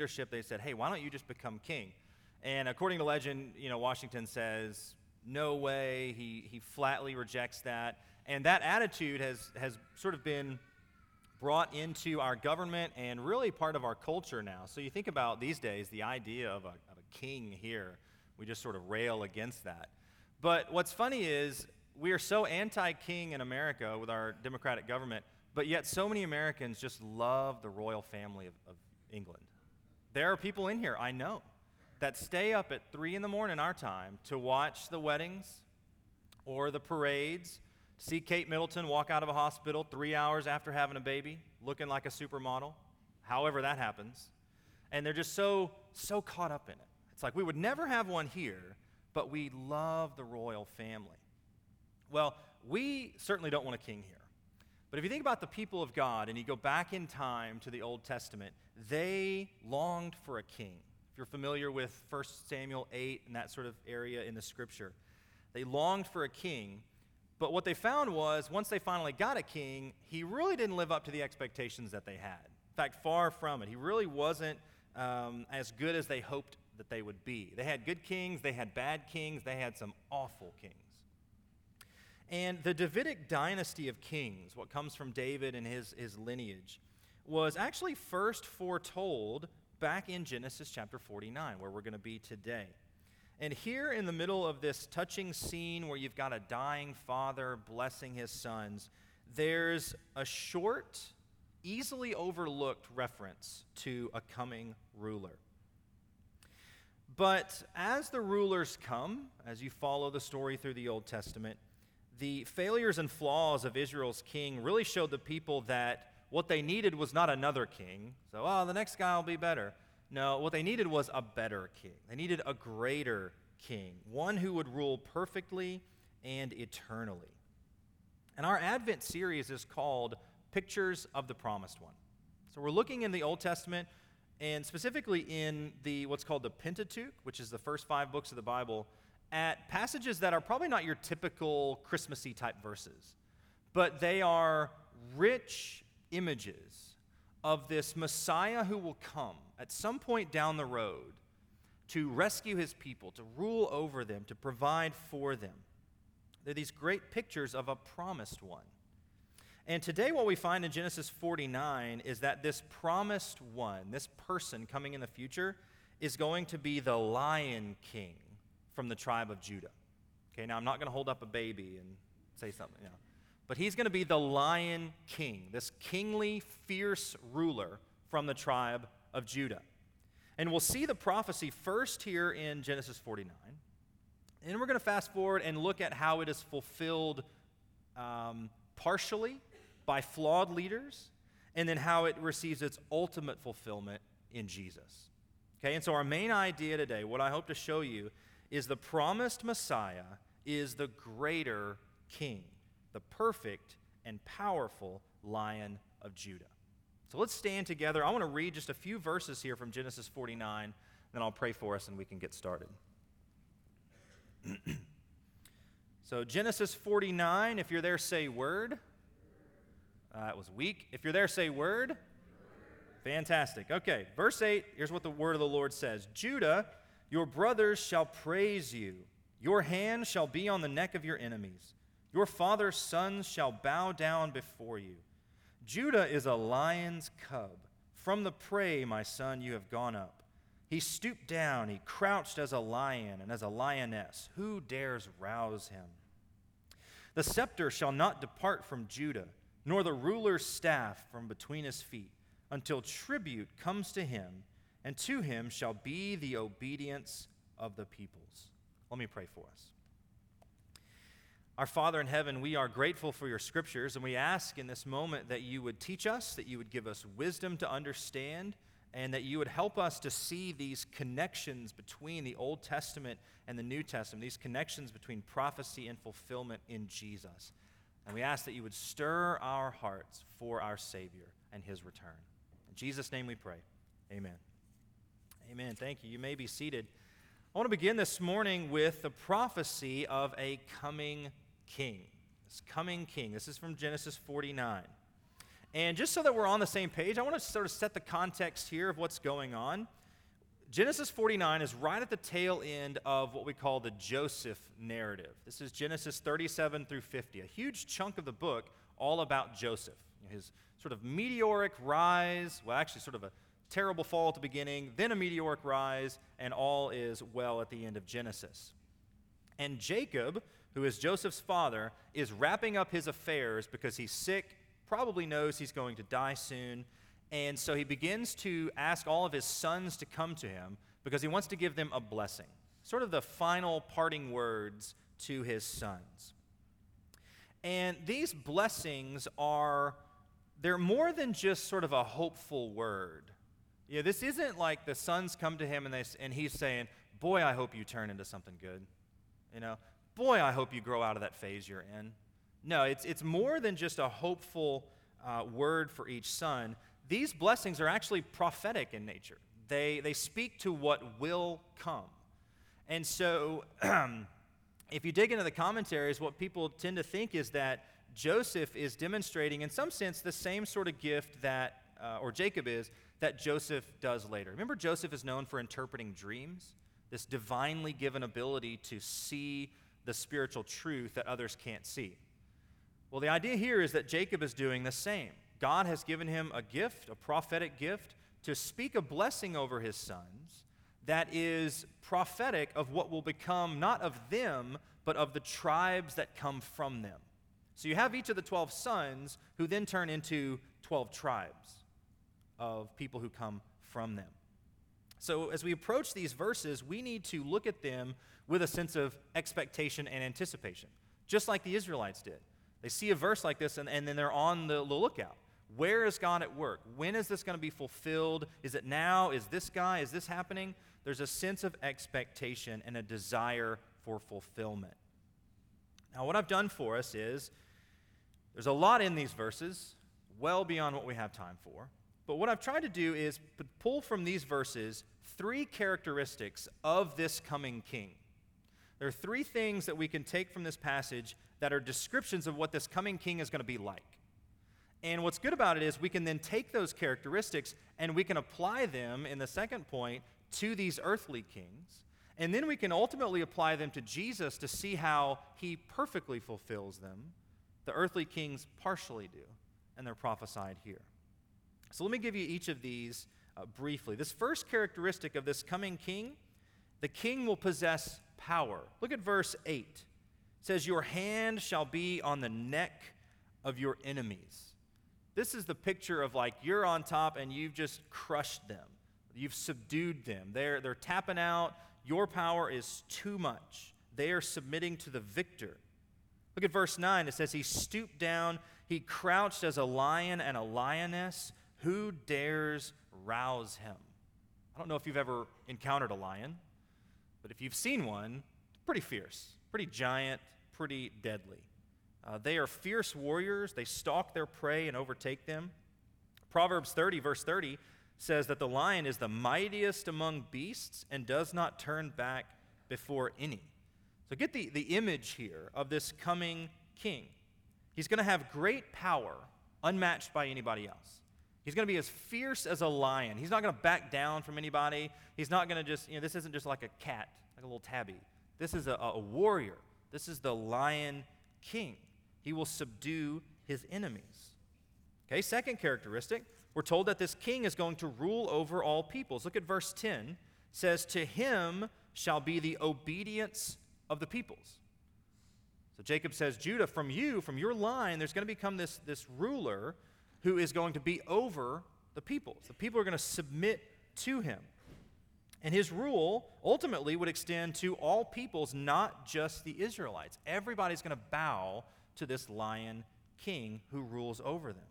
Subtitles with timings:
[0.00, 1.92] leadership, they said, hey, why don't you just become king?
[2.42, 4.94] And according to legend, you know, Washington says,
[5.26, 6.14] no way.
[6.16, 7.98] He, he flatly rejects that.
[8.24, 10.58] And that attitude has, has sort of been
[11.38, 14.62] brought into our government and really part of our culture now.
[14.64, 17.98] So you think about these days the idea of a, of a king here,
[18.38, 19.90] we just sort of rail against that.
[20.40, 21.66] But what's funny is
[21.98, 26.22] we are so anti king in America with our democratic government, but yet so many
[26.22, 28.76] Americans just love the royal family of, of
[29.12, 29.42] England.
[30.12, 31.42] There are people in here, I know,
[32.00, 35.60] that stay up at 3 in the morning our time to watch the weddings
[36.44, 37.60] or the parades,
[37.98, 41.86] see Kate Middleton walk out of a hospital three hours after having a baby, looking
[41.86, 42.72] like a supermodel,
[43.22, 44.30] however that happens.
[44.90, 46.88] And they're just so, so caught up in it.
[47.12, 48.76] It's like we would never have one here,
[49.14, 51.18] but we love the royal family.
[52.10, 52.34] Well,
[52.66, 54.19] we certainly don't want a king here.
[54.90, 57.60] But if you think about the people of God and you go back in time
[57.60, 58.52] to the Old Testament,
[58.88, 60.72] they longed for a king.
[61.12, 64.92] If you're familiar with 1 Samuel 8 and that sort of area in the scripture,
[65.52, 66.82] they longed for a king.
[67.38, 70.90] But what they found was once they finally got a king, he really didn't live
[70.90, 72.40] up to the expectations that they had.
[72.44, 73.68] In fact, far from it.
[73.68, 74.58] He really wasn't
[74.96, 77.52] um, as good as they hoped that they would be.
[77.56, 80.74] They had good kings, they had bad kings, they had some awful kings.
[82.30, 86.80] And the Davidic dynasty of kings, what comes from David and his, his lineage,
[87.26, 89.48] was actually first foretold
[89.80, 92.66] back in Genesis chapter 49, where we're going to be today.
[93.40, 97.58] And here in the middle of this touching scene where you've got a dying father
[97.68, 98.90] blessing his sons,
[99.34, 101.00] there's a short,
[101.64, 105.38] easily overlooked reference to a coming ruler.
[107.16, 111.58] But as the rulers come, as you follow the story through the Old Testament,
[112.20, 116.94] the failures and flaws of Israel's king really showed the people that what they needed
[116.94, 118.14] was not another king.
[118.30, 119.72] So, oh, the next guy will be better.
[120.10, 121.94] No, what they needed was a better king.
[122.08, 125.82] They needed a greater king, one who would rule perfectly
[126.22, 127.34] and eternally.
[128.36, 130.16] And our Advent series is called
[130.52, 131.94] Pictures of the Promised One.
[132.54, 133.88] So we're looking in the Old Testament
[134.40, 138.36] and specifically in the what's called the Pentateuch, which is the first five books of
[138.36, 138.86] the Bible,
[139.32, 143.16] at passages that are probably not your typical Christmassy type verses,
[143.72, 144.70] but they are
[145.16, 146.96] rich images
[147.44, 151.14] of this Messiah who will come at some point down the road
[151.88, 155.54] to rescue his people, to rule over them, to provide for them.
[156.44, 158.62] They're these great pictures of a promised one.
[159.66, 164.66] And today, what we find in Genesis 49 is that this promised one, this person
[164.66, 165.56] coming in the future,
[166.00, 168.14] is going to be the lion king
[168.74, 169.70] from the tribe of Judah.
[170.32, 171.96] Okay, now I'm not going to hold up a baby and
[172.36, 172.94] say something, you know.
[173.48, 178.86] But he's going to be the lion king, this kingly, fierce ruler from the tribe
[179.12, 179.62] of Judah.
[180.38, 183.34] And we'll see the prophecy first here in Genesis 49.
[184.46, 187.24] And we're going to fast forward and look at how it is fulfilled
[187.96, 189.36] um, partially
[189.84, 191.10] by flawed leaders,
[191.54, 194.00] and then how it receives its ultimate fulfillment
[194.32, 195.10] in Jesus.
[195.62, 198.10] Okay, and so our main idea today, what I hope to show you,
[198.50, 201.76] is the promised Messiah is the greater
[202.08, 202.42] king,
[202.92, 206.44] the perfect and powerful lion of Judah.
[207.10, 208.04] So let's stand together.
[208.04, 210.72] I want to read just a few verses here from Genesis 49,
[211.12, 212.68] then I'll pray for us and we can get started.
[216.04, 218.78] so, Genesis 49, if you're there, say word.
[220.14, 220.86] Uh, that was weak.
[220.92, 221.96] If you're there, say word.
[223.04, 223.70] Fantastic.
[223.70, 226.66] Okay, verse 8, here's what the word of the Lord says Judah,
[227.10, 228.94] your brothers shall praise you.
[229.40, 231.74] Your hand shall be on the neck of your enemies.
[232.12, 234.96] Your father's sons shall bow down before you.
[235.66, 237.58] Judah is a lion's cub.
[237.94, 240.22] From the prey, my son, you have gone up.
[240.68, 244.28] He stooped down, he crouched as a lion and as a lioness.
[244.36, 245.84] Who dares rouse him?
[247.14, 249.26] The scepter shall not depart from Judah
[249.64, 252.10] nor the ruler's staff from between his feet,
[252.50, 254.44] until tribute comes to him,
[254.84, 257.28] and to him shall be the obedience
[257.58, 258.48] of the peoples.
[258.90, 259.70] Let me pray for us.
[261.58, 264.86] Our Father in heaven, we are grateful for your scriptures, and we ask in this
[264.86, 268.56] moment that you would teach us, that you would give us wisdom to understand,
[268.94, 273.58] and that you would help us to see these connections between the Old Testament and
[273.58, 277.52] the New Testament, these connections between prophecy and fulfillment in Jesus.
[278.06, 282.08] And we ask that you would stir our hearts for our Savior and his return.
[282.70, 283.58] In Jesus' name we pray.
[284.10, 284.49] Amen.
[285.50, 285.74] Amen.
[285.74, 286.10] Thank you.
[286.10, 286.86] You may be seated.
[287.52, 291.32] I want to begin this morning with the prophecy of a coming
[291.66, 292.02] king.
[292.48, 293.32] This coming king.
[293.32, 294.82] This is from Genesis 49.
[295.74, 297.94] And just so that we're on the same page, I want to sort of set
[297.94, 299.88] the context here of what's going on.
[300.70, 305.32] Genesis 49 is right at the tail end of what we call the Joseph narrative.
[305.46, 308.66] This is Genesis 37 through 50, a huge chunk of the book
[308.98, 309.94] all about Joseph.
[310.28, 313.32] His sort of meteoric rise, well, actually, sort of a
[313.70, 317.86] terrible fall at the beginning, then a meteoric rise, and all is well at the
[317.86, 318.72] end of Genesis.
[319.58, 320.42] And Jacob,
[320.74, 324.56] who is Joseph's father, is wrapping up his affairs because he's sick,
[324.88, 326.84] probably knows he's going to die soon.
[327.32, 331.22] And so he begins to ask all of his sons to come to him because
[331.22, 332.46] he wants to give them a blessing,
[332.82, 334.94] sort of the final parting words
[335.26, 336.34] to his sons.
[337.62, 339.94] And these blessings are,
[340.60, 343.30] they're more than just sort of a hopeful word.
[343.90, 346.86] Yeah, this isn't like the sons come to him and, they, and he's saying,
[347.18, 348.80] Boy, I hope you turn into something good.
[349.52, 349.76] You know,
[350.14, 352.12] boy, I hope you grow out of that phase you're in.
[352.64, 354.84] No, it's, it's more than just a hopeful
[355.26, 356.76] uh, word for each son.
[357.08, 359.38] These blessings are actually prophetic in nature,
[359.68, 362.04] they, they speak to what will come.
[362.88, 363.64] And so,
[364.90, 367.84] if you dig into the commentaries, what people tend to think is that
[368.14, 372.66] Joseph is demonstrating, in some sense, the same sort of gift that, uh, or Jacob
[372.68, 372.90] is,
[373.20, 374.50] that Joseph does later.
[374.50, 376.74] Remember, Joseph is known for interpreting dreams,
[377.10, 379.70] this divinely given ability to see
[380.06, 382.16] the spiritual truth that others can't see.
[383.10, 385.30] Well, the idea here is that Jacob is doing the same.
[385.60, 388.14] God has given him a gift, a prophetic gift,
[388.44, 390.64] to speak a blessing over his sons
[391.06, 396.36] that is prophetic of what will become not of them, but of the tribes that
[396.36, 397.18] come from them.
[397.74, 401.79] So you have each of the 12 sons who then turn into 12 tribes
[402.60, 404.28] of people who come from them.
[405.18, 408.14] So as we approach these verses, we need to look at them
[408.46, 410.88] with a sense of expectation and anticipation,
[411.26, 412.38] just like the Israelites did.
[412.82, 415.36] They see a verse like this and, and then they're on the, the lookout.
[415.76, 416.80] Where is God at work?
[416.96, 418.46] When is this going to be fulfilled?
[418.62, 419.30] Is it now?
[419.30, 420.00] Is this guy?
[420.00, 420.74] Is this happening?
[421.04, 424.94] There's a sense of expectation and a desire for fulfillment.
[426.14, 427.50] Now, what I've done for us is
[428.54, 429.94] there's a lot in these verses,
[430.40, 431.88] well beyond what we have time for.
[432.30, 433.40] But what I've tried to do is
[433.80, 435.02] pull from these verses
[435.36, 438.10] three characteristics of this coming king.
[439.00, 442.56] There are three things that we can take from this passage that are descriptions of
[442.56, 444.16] what this coming king is going to be like.
[445.02, 448.36] And what's good about it is we can then take those characteristics and we can
[448.36, 450.22] apply them in the second point
[450.52, 452.04] to these earthly kings.
[452.38, 456.98] And then we can ultimately apply them to Jesus to see how he perfectly fulfills
[456.98, 457.32] them.
[457.86, 459.42] The earthly kings partially do,
[459.98, 461.00] and they're prophesied here.
[461.90, 463.26] So let me give you each of these
[463.56, 464.16] uh, briefly.
[464.16, 466.32] This first characteristic of this coming king,
[467.00, 468.80] the king will possess power.
[469.00, 469.86] Look at verse 8.
[469.86, 470.04] It
[470.62, 473.00] says, Your hand shall be on the neck
[473.64, 474.72] of your enemies.
[475.34, 478.86] This is the picture of like you're on top and you've just crushed them.
[479.34, 480.50] You've subdued them.
[480.52, 481.74] They're, they're tapping out.
[482.04, 483.94] Your power is too much.
[484.16, 485.76] They are submitting to the victor.
[486.56, 487.28] Look at verse 9.
[487.28, 488.58] It says, He stooped down,
[488.88, 491.52] he crouched as a lion and a lioness.
[491.82, 492.92] Who dares
[493.24, 493.96] rouse him?
[494.74, 496.56] I don't know if you've ever encountered a lion.
[497.42, 498.42] But if you've seen one,
[498.84, 500.40] pretty fierce, pretty giant,
[500.72, 501.58] pretty deadly.
[502.26, 503.72] Uh, they are fierce warriors.
[503.72, 505.70] They stalk their prey and overtake them.
[506.50, 507.78] Proverbs 30, verse 30,
[508.18, 512.46] says that the lion is the mightiest among beasts and does not turn back
[512.88, 513.62] before any.
[514.28, 517.24] So get the, the image here of this coming king.
[517.96, 519.34] He's going to have great power,
[519.82, 521.19] unmatched by anybody else.
[521.64, 523.36] He's going to be as fierce as a lion.
[523.36, 525.10] He's not going to back down from anybody.
[525.36, 527.66] He's not going to just, you know, this isn't just like a cat, like a
[527.66, 528.20] little tabby.
[528.58, 529.76] This is a, a warrior.
[530.10, 531.24] This is the lion
[531.60, 531.96] king.
[532.40, 534.54] He will subdue his enemies.
[535.30, 539.44] Okay, second characteristic, we're told that this king is going to rule over all peoples.
[539.44, 540.36] Look at verse 10.
[540.72, 543.76] Says, To him shall be the obedience
[544.08, 544.78] of the peoples.
[545.96, 549.26] So Jacob says, Judah, from you, from your line, there's going to become this, this
[549.36, 549.94] ruler
[550.42, 551.82] who is going to be over
[552.14, 552.64] the peoples.
[552.66, 553.82] The people are going to submit
[554.16, 554.58] to him.
[555.62, 560.38] And his rule ultimately would extend to all peoples, not just the Israelites.
[560.46, 561.84] Everybody's going to bow
[562.16, 563.04] to this lion
[563.38, 564.82] king who rules over them.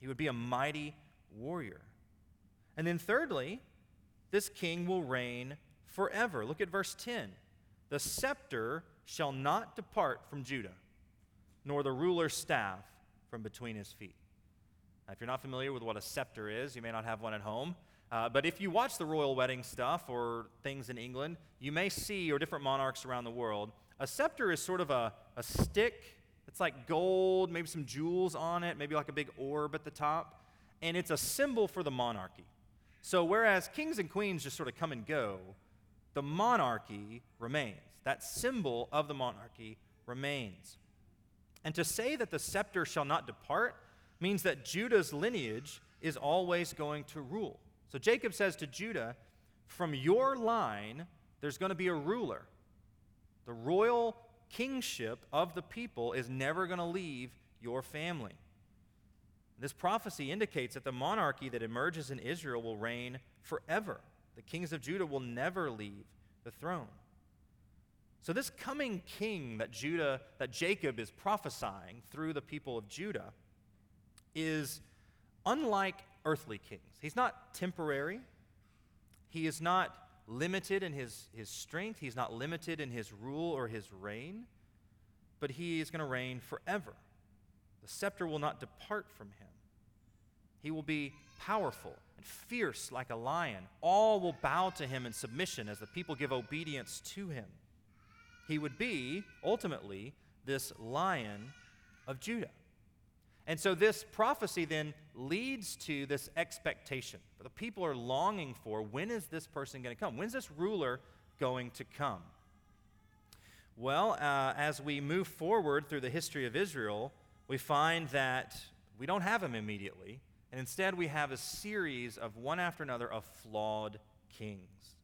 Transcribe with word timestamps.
He 0.00 0.06
would 0.06 0.16
be 0.16 0.28
a 0.28 0.32
mighty 0.32 0.94
warrior. 1.36 1.80
And 2.76 2.86
then, 2.86 2.98
thirdly, 2.98 3.60
this 4.30 4.48
king 4.48 4.86
will 4.86 5.02
reign 5.02 5.56
forever. 5.86 6.44
Look 6.44 6.60
at 6.60 6.68
verse 6.68 6.94
10. 6.98 7.30
The 7.88 7.98
scepter 7.98 8.84
shall 9.04 9.32
not 9.32 9.76
depart 9.76 10.20
from 10.28 10.44
Judah, 10.44 10.74
nor 11.64 11.82
the 11.82 11.92
ruler's 11.92 12.34
staff 12.34 12.80
from 13.30 13.42
between 13.42 13.76
his 13.76 13.92
feet. 13.92 14.14
If 15.10 15.20
you're 15.20 15.26
not 15.26 15.40
familiar 15.40 15.72
with 15.72 15.84
what 15.84 15.96
a 15.96 16.00
scepter 16.00 16.50
is, 16.50 16.74
you 16.74 16.82
may 16.82 16.90
not 16.90 17.04
have 17.04 17.20
one 17.20 17.32
at 17.32 17.40
home. 17.40 17.76
Uh, 18.10 18.28
but 18.28 18.44
if 18.44 18.60
you 18.60 18.70
watch 18.70 18.98
the 18.98 19.04
royal 19.04 19.34
wedding 19.36 19.62
stuff 19.62 20.04
or 20.08 20.46
things 20.62 20.90
in 20.90 20.98
England, 20.98 21.36
you 21.60 21.70
may 21.70 21.88
see, 21.88 22.30
or 22.32 22.38
different 22.38 22.64
monarchs 22.64 23.04
around 23.04 23.24
the 23.24 23.30
world, 23.30 23.70
a 24.00 24.06
scepter 24.06 24.50
is 24.50 24.60
sort 24.60 24.80
of 24.80 24.90
a, 24.90 25.12
a 25.36 25.42
stick 25.42 26.16
It's 26.48 26.60
like 26.60 26.86
gold, 26.86 27.50
maybe 27.50 27.68
some 27.68 27.84
jewels 27.84 28.34
on 28.34 28.64
it, 28.64 28.76
maybe 28.76 28.94
like 28.94 29.08
a 29.08 29.12
big 29.12 29.28
orb 29.36 29.74
at 29.74 29.84
the 29.84 29.90
top. 29.90 30.44
And 30.82 30.96
it's 30.96 31.10
a 31.10 31.16
symbol 31.16 31.68
for 31.68 31.82
the 31.82 31.90
monarchy. 31.90 32.44
So, 33.00 33.24
whereas 33.24 33.68
kings 33.68 33.98
and 33.98 34.10
queens 34.10 34.42
just 34.42 34.56
sort 34.56 34.68
of 34.68 34.76
come 34.76 34.90
and 34.90 35.06
go, 35.06 35.38
the 36.14 36.22
monarchy 36.22 37.22
remains. 37.38 37.76
That 38.04 38.22
symbol 38.22 38.88
of 38.92 39.06
the 39.06 39.14
monarchy 39.14 39.78
remains. 40.06 40.78
And 41.64 41.74
to 41.74 41.84
say 41.84 42.16
that 42.16 42.30
the 42.30 42.38
scepter 42.38 42.84
shall 42.84 43.04
not 43.04 43.26
depart 43.26 43.76
means 44.20 44.42
that 44.42 44.64
Judah's 44.64 45.12
lineage 45.12 45.80
is 46.00 46.16
always 46.16 46.72
going 46.72 47.04
to 47.04 47.20
rule. 47.20 47.58
So 47.88 47.98
Jacob 47.98 48.34
says 48.34 48.56
to 48.56 48.66
Judah, 48.66 49.16
From 49.66 49.94
your 49.94 50.36
line, 50.36 51.06
there's 51.40 51.58
going 51.58 51.70
to 51.70 51.76
be 51.76 51.88
a 51.88 51.94
ruler. 51.94 52.42
The 53.46 53.52
royal 53.52 54.16
kingship 54.50 55.24
of 55.32 55.54
the 55.54 55.62
people 55.62 56.12
is 56.12 56.28
never 56.28 56.66
going 56.66 56.78
to 56.78 56.84
leave 56.84 57.30
your 57.60 57.82
family. 57.82 58.32
This 59.58 59.72
prophecy 59.72 60.30
indicates 60.30 60.74
that 60.74 60.84
the 60.84 60.92
monarchy 60.92 61.48
that 61.48 61.62
emerges 61.62 62.10
in 62.10 62.18
Israel 62.18 62.62
will 62.62 62.76
reign 62.76 63.20
forever. 63.40 64.00
The 64.34 64.42
kings 64.42 64.72
of 64.72 64.82
Judah 64.82 65.06
will 65.06 65.20
never 65.20 65.70
leave 65.70 66.04
the 66.44 66.50
throne. 66.50 66.88
So 68.20 68.32
this 68.32 68.50
coming 68.50 69.02
king 69.06 69.58
that 69.58 69.70
Judah 69.70 70.20
that 70.38 70.50
Jacob 70.50 70.98
is 70.98 71.10
prophesying 71.10 72.02
through 72.10 72.32
the 72.32 72.42
people 72.42 72.76
of 72.76 72.88
Judah 72.88 73.32
is 74.36 74.82
unlike 75.46 75.96
earthly 76.24 76.58
kings. 76.58 76.82
He's 77.00 77.16
not 77.16 77.54
temporary. 77.54 78.20
He 79.30 79.46
is 79.46 79.60
not 79.60 79.94
limited 80.28 80.82
in 80.82 80.92
his, 80.92 81.28
his 81.34 81.48
strength. 81.48 81.98
He's 81.98 82.14
not 82.14 82.32
limited 82.32 82.80
in 82.80 82.90
his 82.90 83.12
rule 83.12 83.52
or 83.52 83.66
his 83.66 83.92
reign. 83.92 84.44
But 85.40 85.52
he 85.52 85.80
is 85.80 85.90
going 85.90 86.00
to 86.00 86.06
reign 86.06 86.40
forever. 86.40 86.92
The 87.82 87.88
scepter 87.88 88.26
will 88.26 88.38
not 88.38 88.60
depart 88.60 89.06
from 89.16 89.28
him. 89.28 89.48
He 90.62 90.70
will 90.70 90.82
be 90.82 91.12
powerful 91.38 91.94
and 92.16 92.26
fierce 92.26 92.90
like 92.92 93.10
a 93.10 93.16
lion. 93.16 93.64
All 93.80 94.20
will 94.20 94.36
bow 94.42 94.70
to 94.70 94.86
him 94.86 95.06
in 95.06 95.12
submission 95.12 95.68
as 95.68 95.78
the 95.78 95.86
people 95.86 96.14
give 96.14 96.32
obedience 96.32 97.00
to 97.14 97.28
him. 97.28 97.46
He 98.48 98.58
would 98.58 98.76
be, 98.76 99.24
ultimately, 99.44 100.12
this 100.44 100.72
lion 100.78 101.52
of 102.06 102.20
Judah. 102.20 102.50
And 103.46 103.60
so 103.60 103.74
this 103.74 104.04
prophecy 104.12 104.64
then 104.64 104.92
leads 105.14 105.76
to 105.76 106.06
this 106.06 106.28
expectation. 106.36 107.20
The 107.42 107.50
people 107.50 107.84
are 107.84 107.94
longing 107.94 108.54
for 108.54 108.82
when 108.82 109.10
is 109.10 109.26
this 109.26 109.46
person 109.46 109.82
going 109.82 109.94
to 109.94 110.00
come? 110.00 110.16
When's 110.16 110.32
this 110.32 110.50
ruler 110.50 111.00
going 111.38 111.70
to 111.72 111.84
come? 111.84 112.22
Well, 113.76 114.12
uh, 114.12 114.54
as 114.56 114.80
we 114.80 115.00
move 115.00 115.28
forward 115.28 115.88
through 115.88 116.00
the 116.00 116.10
history 116.10 116.46
of 116.46 116.56
Israel, 116.56 117.12
we 117.46 117.58
find 117.58 118.08
that 118.08 118.56
we 118.98 119.06
don't 119.06 119.20
have 119.20 119.42
him 119.42 119.54
immediately, 119.54 120.20
and 120.50 120.58
instead 120.58 120.94
we 120.94 121.08
have 121.08 121.30
a 121.30 121.36
series 121.36 122.16
of 122.16 122.36
one 122.36 122.58
after 122.58 122.82
another 122.82 123.12
of 123.12 123.24
flawed 123.42 124.00
kings. 124.36 124.94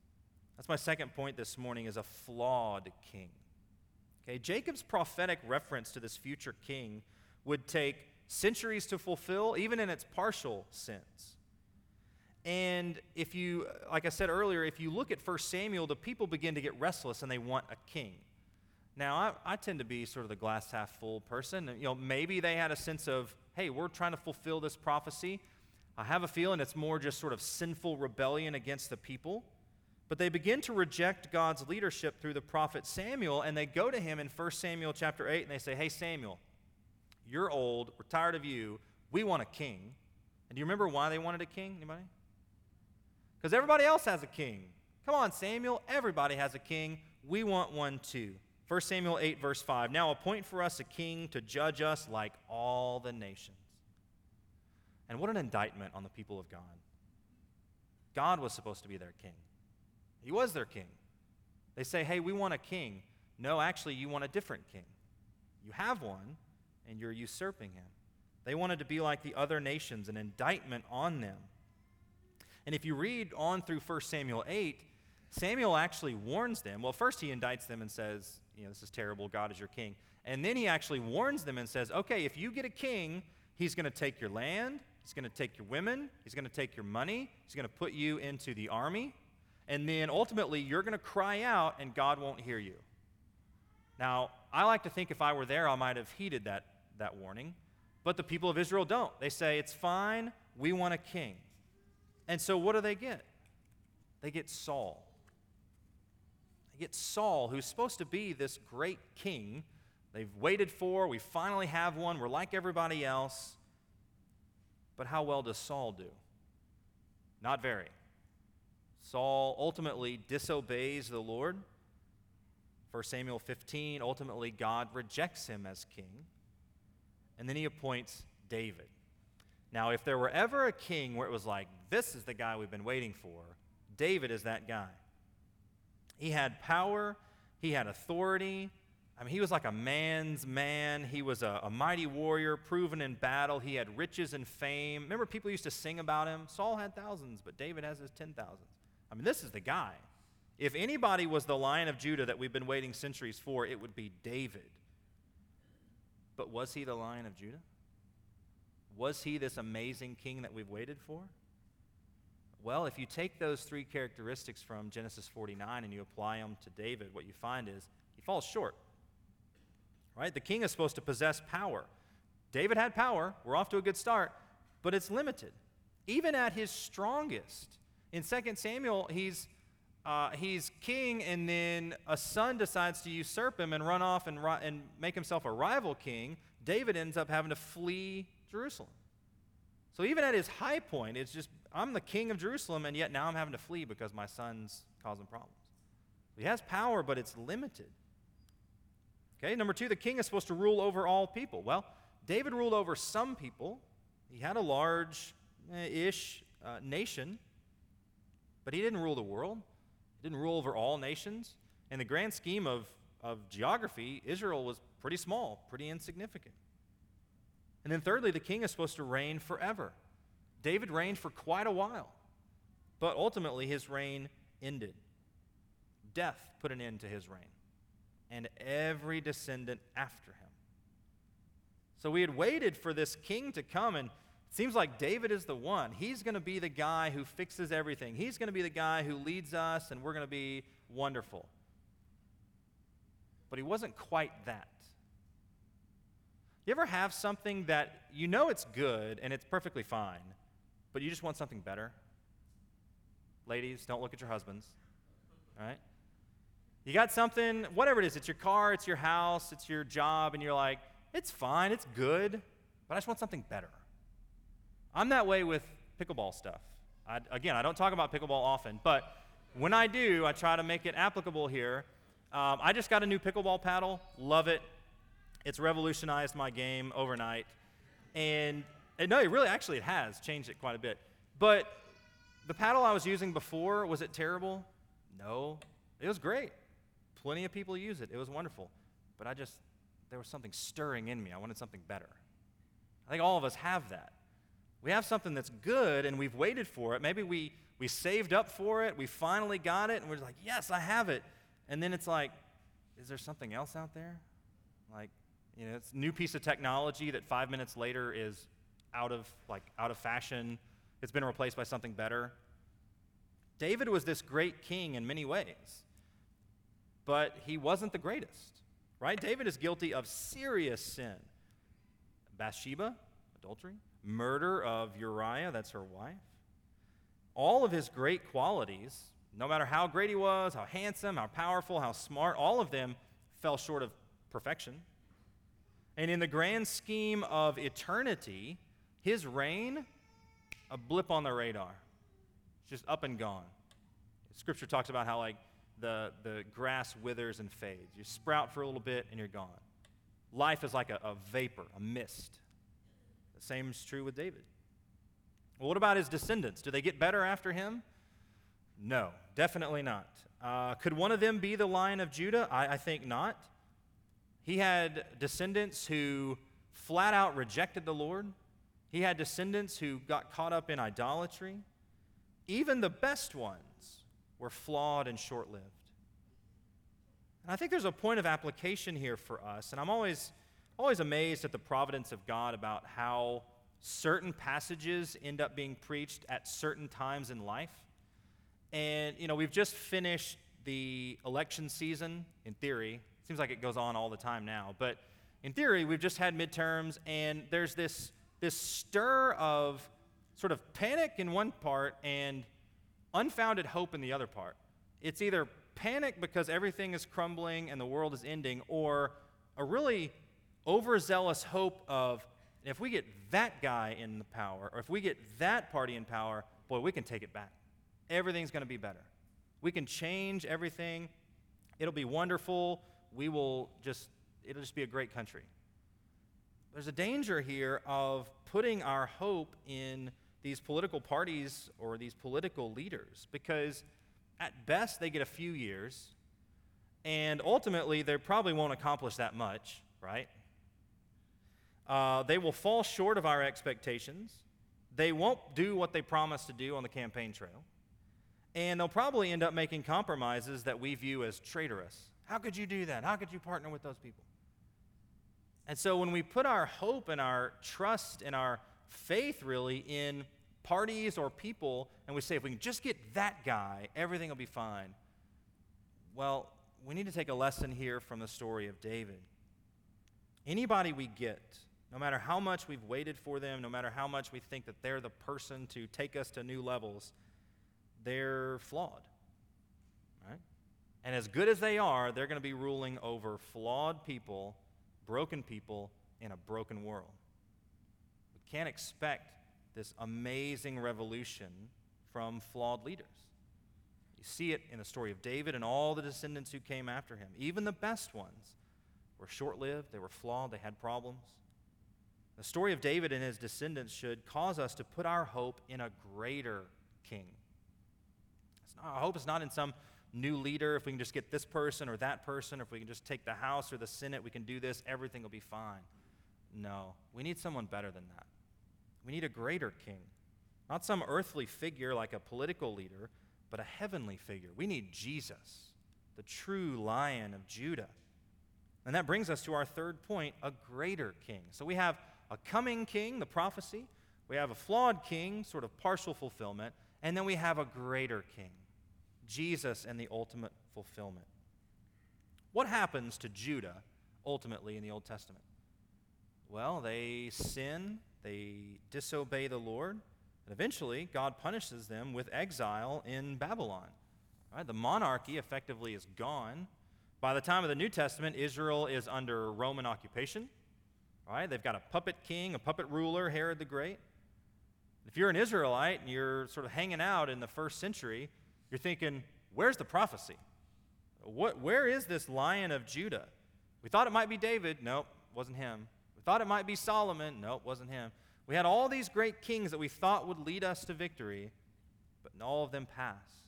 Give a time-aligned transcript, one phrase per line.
[0.57, 3.29] That's my second point this morning is a flawed king.
[4.27, 7.03] Okay, Jacob's prophetic reference to this future king
[7.45, 7.97] would take
[8.33, 11.37] centuries to fulfill, even in its partial sense.
[12.45, 16.27] And if you, like I said earlier, if you look at 1 Samuel, the people
[16.27, 18.15] begin to get restless and they want a king.
[18.97, 21.71] Now, I, I, tend to be sort of the glass half full person.
[21.79, 25.41] You know, maybe they had a sense of, hey, we're trying to fulfill this prophecy.
[25.97, 29.45] I have a feeling it's more just sort of sinful rebellion against the people.
[30.09, 34.01] But they begin to reject God's leadership through the prophet Samuel, and they go to
[34.01, 36.39] him in 1 Samuel chapter 8, and they say, Hey, Samuel,
[37.33, 37.93] you're old.
[37.99, 38.79] We're tired of you.
[39.11, 39.95] We want a king.
[40.49, 41.75] And do you remember why they wanted a king?
[41.79, 42.03] Anybody?
[43.41, 44.65] Because everybody else has a king.
[45.07, 45.83] Come on, Samuel.
[45.89, 46.99] Everybody has a king.
[47.27, 48.35] We want one too.
[48.69, 49.91] 1 Samuel 8, verse 5.
[49.91, 53.57] Now appoint for us a king to judge us like all the nations.
[55.09, 56.61] And what an indictment on the people of God.
[58.15, 59.35] God was supposed to be their king,
[60.23, 60.87] He was their king.
[61.75, 63.03] They say, hey, we want a king.
[63.39, 64.85] No, actually, you want a different king.
[65.65, 66.37] You have one,
[66.89, 67.85] and you're usurping him.
[68.45, 71.37] They wanted to be like the other nations, an indictment on them.
[72.67, 74.79] And if you read on through 1 Samuel 8,
[75.31, 76.83] Samuel actually warns them.
[76.83, 79.69] Well, first he indicts them and says, you know, this is terrible, God is your
[79.69, 79.95] king.
[80.25, 83.23] And then he actually warns them and says, okay, if you get a king,
[83.57, 86.51] he's going to take your land, he's going to take your women, he's going to
[86.51, 89.15] take your money, he's going to put you into the army,
[89.69, 92.75] and then ultimately you're going to cry out and God won't hear you.
[93.99, 96.65] Now, I like to think if I were there, I might have heeded that
[96.99, 97.55] that warning.
[98.05, 99.13] But the people of Israel don't.
[99.21, 101.37] They say, It's fine, we want a king.
[102.29, 103.23] And so what do they get?
[104.21, 105.05] They get Saul.
[106.73, 109.65] They get Saul, who's supposed to be this great king.
[110.13, 113.57] They've waited for, we finally have one, we're like everybody else.
[114.97, 116.11] But how well does Saul do?
[117.43, 117.89] Not very.
[119.01, 121.57] Saul ultimately disobeys the Lord.
[122.93, 126.27] 1 Samuel 15, ultimately, God rejects him as king
[127.39, 128.87] and then he appoints David.
[129.73, 132.57] Now, if there were ever a king where it was like, this is the guy
[132.57, 133.43] we've been waiting for,
[133.97, 134.89] David is that guy.
[136.17, 137.17] He had power,
[137.61, 138.71] he had authority.
[139.19, 141.05] I mean, he was like a man's man.
[141.05, 143.61] He was a, a mighty warrior, proven in battle.
[143.61, 145.03] He had riches and fame.
[145.03, 146.43] Remember, people used to sing about him?
[146.49, 148.71] Saul had thousands, but David has his ten thousands.
[149.13, 149.93] I mean, this is the guy.
[150.59, 153.95] If anybody was the lion of Judah that we've been waiting centuries for, it would
[153.95, 154.63] be David.
[156.37, 157.61] But was he the lion of Judah?
[158.97, 161.23] Was he this amazing king that we've waited for?
[162.63, 166.71] Well, if you take those three characteristics from Genesis 49 and you apply them to
[166.71, 168.75] David, what you find is he falls short.
[170.17, 170.33] Right?
[170.33, 171.85] The king is supposed to possess power.
[172.53, 173.35] David had power.
[173.45, 174.31] We're off to a good start,
[174.83, 175.53] but it's limited.
[176.07, 177.79] Even at his strongest.
[178.13, 179.49] In 2 Samuel, he's
[180.05, 184.39] uh, he's king, and then a son decides to usurp him and run off and,
[184.63, 186.37] and make himself a rival king.
[186.65, 188.91] David ends up having to flee Jerusalem.
[189.97, 193.13] So even at his high point, it's just, I'm the king of Jerusalem, and yet
[193.13, 195.55] now I'm having to flee because my son's causing problems.
[196.37, 197.91] He has power, but it's limited.
[199.39, 201.63] Okay, number two, the king is supposed to rule over all people.
[201.63, 201.85] Well,
[202.27, 203.81] David ruled over some people.
[204.33, 205.35] He had a large
[205.75, 207.39] ish uh, nation,
[208.65, 209.59] but he didn't rule the world.
[210.23, 211.55] Didn't rule over all nations.
[211.91, 212.87] In the grand scheme of,
[213.23, 216.55] of geography, Israel was pretty small, pretty insignificant.
[217.85, 219.93] And then, thirdly, the king is supposed to reign forever.
[220.63, 222.09] David reigned for quite a while,
[223.01, 224.29] but ultimately his reign
[224.63, 224.95] ended.
[226.15, 227.41] Death put an end to his reign,
[228.31, 230.49] and every descendant after him.
[231.99, 234.11] So we had waited for this king to come, and
[234.55, 235.93] seems like David is the one.
[235.93, 239.03] He's going to be the guy who fixes everything, he's going to be the guy
[239.03, 240.63] who leads us, and we're going to be
[240.95, 241.47] wonderful.
[243.51, 244.69] But he wasn't quite that.
[246.65, 250.21] You ever have something that you know it's good and it's perfectly fine,
[250.93, 251.91] but you just want something better?
[253.47, 254.67] Ladies, don't look at your husbands.
[255.59, 255.77] Right?
[256.85, 260.35] You got something, whatever it is, it's your car, it's your house, it's your job,
[260.35, 260.79] and you're like,
[261.13, 262.41] it's fine, it's good,
[262.89, 263.69] but I just want something better.
[264.95, 265.63] I'm that way with
[266.01, 266.61] pickleball stuff.
[267.09, 269.17] I, again, I don't talk about pickleball often, but
[269.55, 271.85] when I do, I try to make it applicable here.
[272.33, 274.63] Um, I just got a new pickleball paddle, love it.
[275.45, 277.47] It's revolutionized my game overnight.
[278.15, 278.65] And,
[278.99, 280.99] and no, it really actually it has changed it quite a bit.
[281.39, 281.67] But
[282.47, 284.65] the paddle I was using before, was it terrible?
[285.19, 285.59] No.
[286.01, 286.53] It was great.
[287.23, 288.11] Plenty of people use it.
[288.13, 288.71] It was wonderful.
[289.19, 289.55] But I just,
[290.11, 291.33] there was something stirring in me.
[291.33, 292.09] I wanted something better.
[293.07, 294.13] I think all of us have that.
[294.83, 297.03] We have something that's good and we've waited for it.
[297.03, 300.71] Maybe we, we saved up for it, we finally got it, and we're like, yes,
[300.71, 301.23] I have it.
[301.69, 302.33] And then it's like,
[303.01, 304.21] is there something else out there?
[304.93, 305.11] Like,
[305.57, 308.47] you know, it's a new piece of technology that five minutes later is
[308.95, 310.59] out of like out of fashion.
[311.03, 312.33] It's been replaced by something better.
[313.59, 315.85] David was this great king in many ways,
[317.05, 318.61] but he wasn't the greatest,
[318.99, 319.21] right?
[319.21, 321.15] David is guilty of serious sin
[322.39, 322.97] Bathsheba,
[323.39, 323.75] adultery,
[324.05, 326.15] murder of Uriah, that's her wife.
[327.35, 329.05] All of his great qualities,
[329.39, 332.95] no matter how great he was, how handsome, how powerful, how smart, all of them
[333.41, 333.91] fell short of
[334.31, 334.75] perfection.
[335.97, 338.59] And in the grand scheme of eternity,
[339.03, 339.85] his reign,
[340.71, 341.75] a blip on the radar,
[342.69, 343.45] just up and gone.
[344.35, 345.37] Scripture talks about how, like,
[345.81, 347.93] the, the grass withers and fades.
[347.97, 349.49] You sprout for a little bit and you're gone.
[350.33, 352.39] Life is like a, a vapor, a mist.
[353.43, 354.45] The same is true with David.
[355.59, 356.63] Well, what about his descendants?
[356.63, 357.83] Do they get better after him?
[358.81, 360.07] No, definitely not.
[360.41, 362.47] Uh, could one of them be the lion of Judah?
[362.53, 363.37] I, I think not.
[364.45, 366.39] He had descendants who
[366.71, 368.33] flat out rejected the Lord.
[368.93, 371.57] He had descendants who got caught up in idolatry.
[372.47, 374.05] Even the best ones
[374.39, 375.65] were flawed and short lived.
[377.43, 380.31] And I think there's a point of application here for us, and I'm always,
[380.79, 383.43] always amazed at the providence of God about how
[383.81, 387.71] certain passages end up being preached at certain times in life.
[388.73, 393.61] And, you know, we've just finished the election season, in theory, It Seems like it
[393.61, 394.75] goes on all the time now.
[394.79, 394.99] But
[395.43, 399.87] in theory, we've just had midterms, and there's this, this stir of
[400.37, 402.45] sort of panic in one part and
[403.13, 404.57] unfounded hope in the other part.
[405.01, 409.13] It's either panic because everything is crumbling and the world is ending, or
[409.57, 410.13] a really
[410.67, 412.27] overzealous hope of
[412.65, 416.05] if we get that guy in the power, or if we get that party in
[416.05, 417.51] power, boy, we can take it back.
[418.09, 419.03] Everything's going to be better.
[419.61, 421.09] We can change everything.
[421.79, 422.83] It'll be wonderful
[423.15, 424.09] we will just,
[424.45, 425.43] it'll just be a great country.
[426.73, 430.11] There's a danger here of putting our hope in
[430.43, 433.85] these political parties or these political leaders because
[434.41, 436.15] at best they get a few years
[437.05, 440.29] and ultimately they probably won't accomplish that much, right?
[441.89, 444.33] Uh, they will fall short of our expectations.
[444.95, 447.65] They won't do what they promised to do on the campaign trail.
[448.55, 452.11] And they'll probably end up making compromises that we view as traitorous.
[452.25, 453.05] How could you do that?
[453.05, 454.23] How could you partner with those people?
[455.67, 460.25] And so when we put our hope and our trust and our faith really in
[460.63, 464.37] parties or people, and we say, if we can just get that guy, everything will
[464.37, 464.95] be fine.
[466.15, 466.49] Well,
[466.85, 469.21] we need to take a lesson here from the story of David.
[470.47, 471.41] Anybody we get,
[471.93, 474.81] no matter how much we've waited for them, no matter how much we think that
[474.83, 477.13] they're the person to take us to new levels,
[478.05, 479.03] they're flawed.
[481.05, 484.55] And as good as they are, they're going to be ruling over flawed people,
[485.07, 487.11] broken people in a broken world.
[488.35, 489.33] We can't expect
[489.75, 491.49] this amazing revolution
[492.13, 493.07] from flawed leaders.
[494.19, 497.17] You see it in the story of David and all the descendants who came after
[497.17, 497.29] him.
[497.37, 498.53] Even the best ones
[499.19, 501.25] were short lived, they were flawed, they had problems.
[502.39, 505.81] The story of David and his descendants should cause us to put our hope in
[505.81, 506.65] a greater
[507.09, 507.27] king.
[508.83, 509.75] Not, our hope is not in some
[510.13, 510.77] new leader.
[510.77, 513.07] If we can just get this person or that person, or if we can just
[513.07, 515.81] take the House or the Senate, we can do this, everything will be fine.
[516.55, 518.27] No, we need someone better than that.
[519.07, 520.01] We need a greater king.
[520.69, 523.11] Not some earthly figure like a political leader,
[523.51, 524.51] but a heavenly figure.
[524.57, 525.73] We need Jesus,
[526.17, 527.89] the true lion of Judah.
[528.85, 531.43] And that brings us to our third point a greater king.
[531.51, 531.97] So we have
[532.33, 533.85] a coming king, the prophecy.
[534.29, 536.75] We have a flawed king, sort of partial fulfillment.
[537.03, 538.51] And then we have a greater king,
[539.29, 541.27] Jesus and the ultimate fulfillment.
[542.53, 543.83] What happens to Judah
[544.25, 545.45] ultimately in the Old Testament?
[546.49, 550.01] Well, they sin, they disobey the Lord,
[550.47, 553.89] and eventually God punishes them with exile in Babylon.
[554.55, 554.67] Right?
[554.67, 556.67] The monarchy effectively is gone.
[557.21, 560.49] By the time of the New Testament, Israel is under Roman occupation.
[561.29, 561.49] Right?
[561.49, 563.99] They've got a puppet king, a puppet ruler, Herod the Great.
[565.07, 568.29] If you're an Israelite and you're sort of hanging out in the first century,
[568.71, 570.37] you're thinking, where's the prophecy?
[571.23, 573.27] What, where is this lion of Judah?
[573.83, 574.79] We thought it might be David.
[574.83, 575.89] Nope, wasn't him.
[576.17, 577.41] We thought it might be Solomon.
[577.41, 578.11] Nope, wasn't him.
[578.47, 581.53] We had all these great kings that we thought would lead us to victory,
[582.23, 583.47] but all of them passed.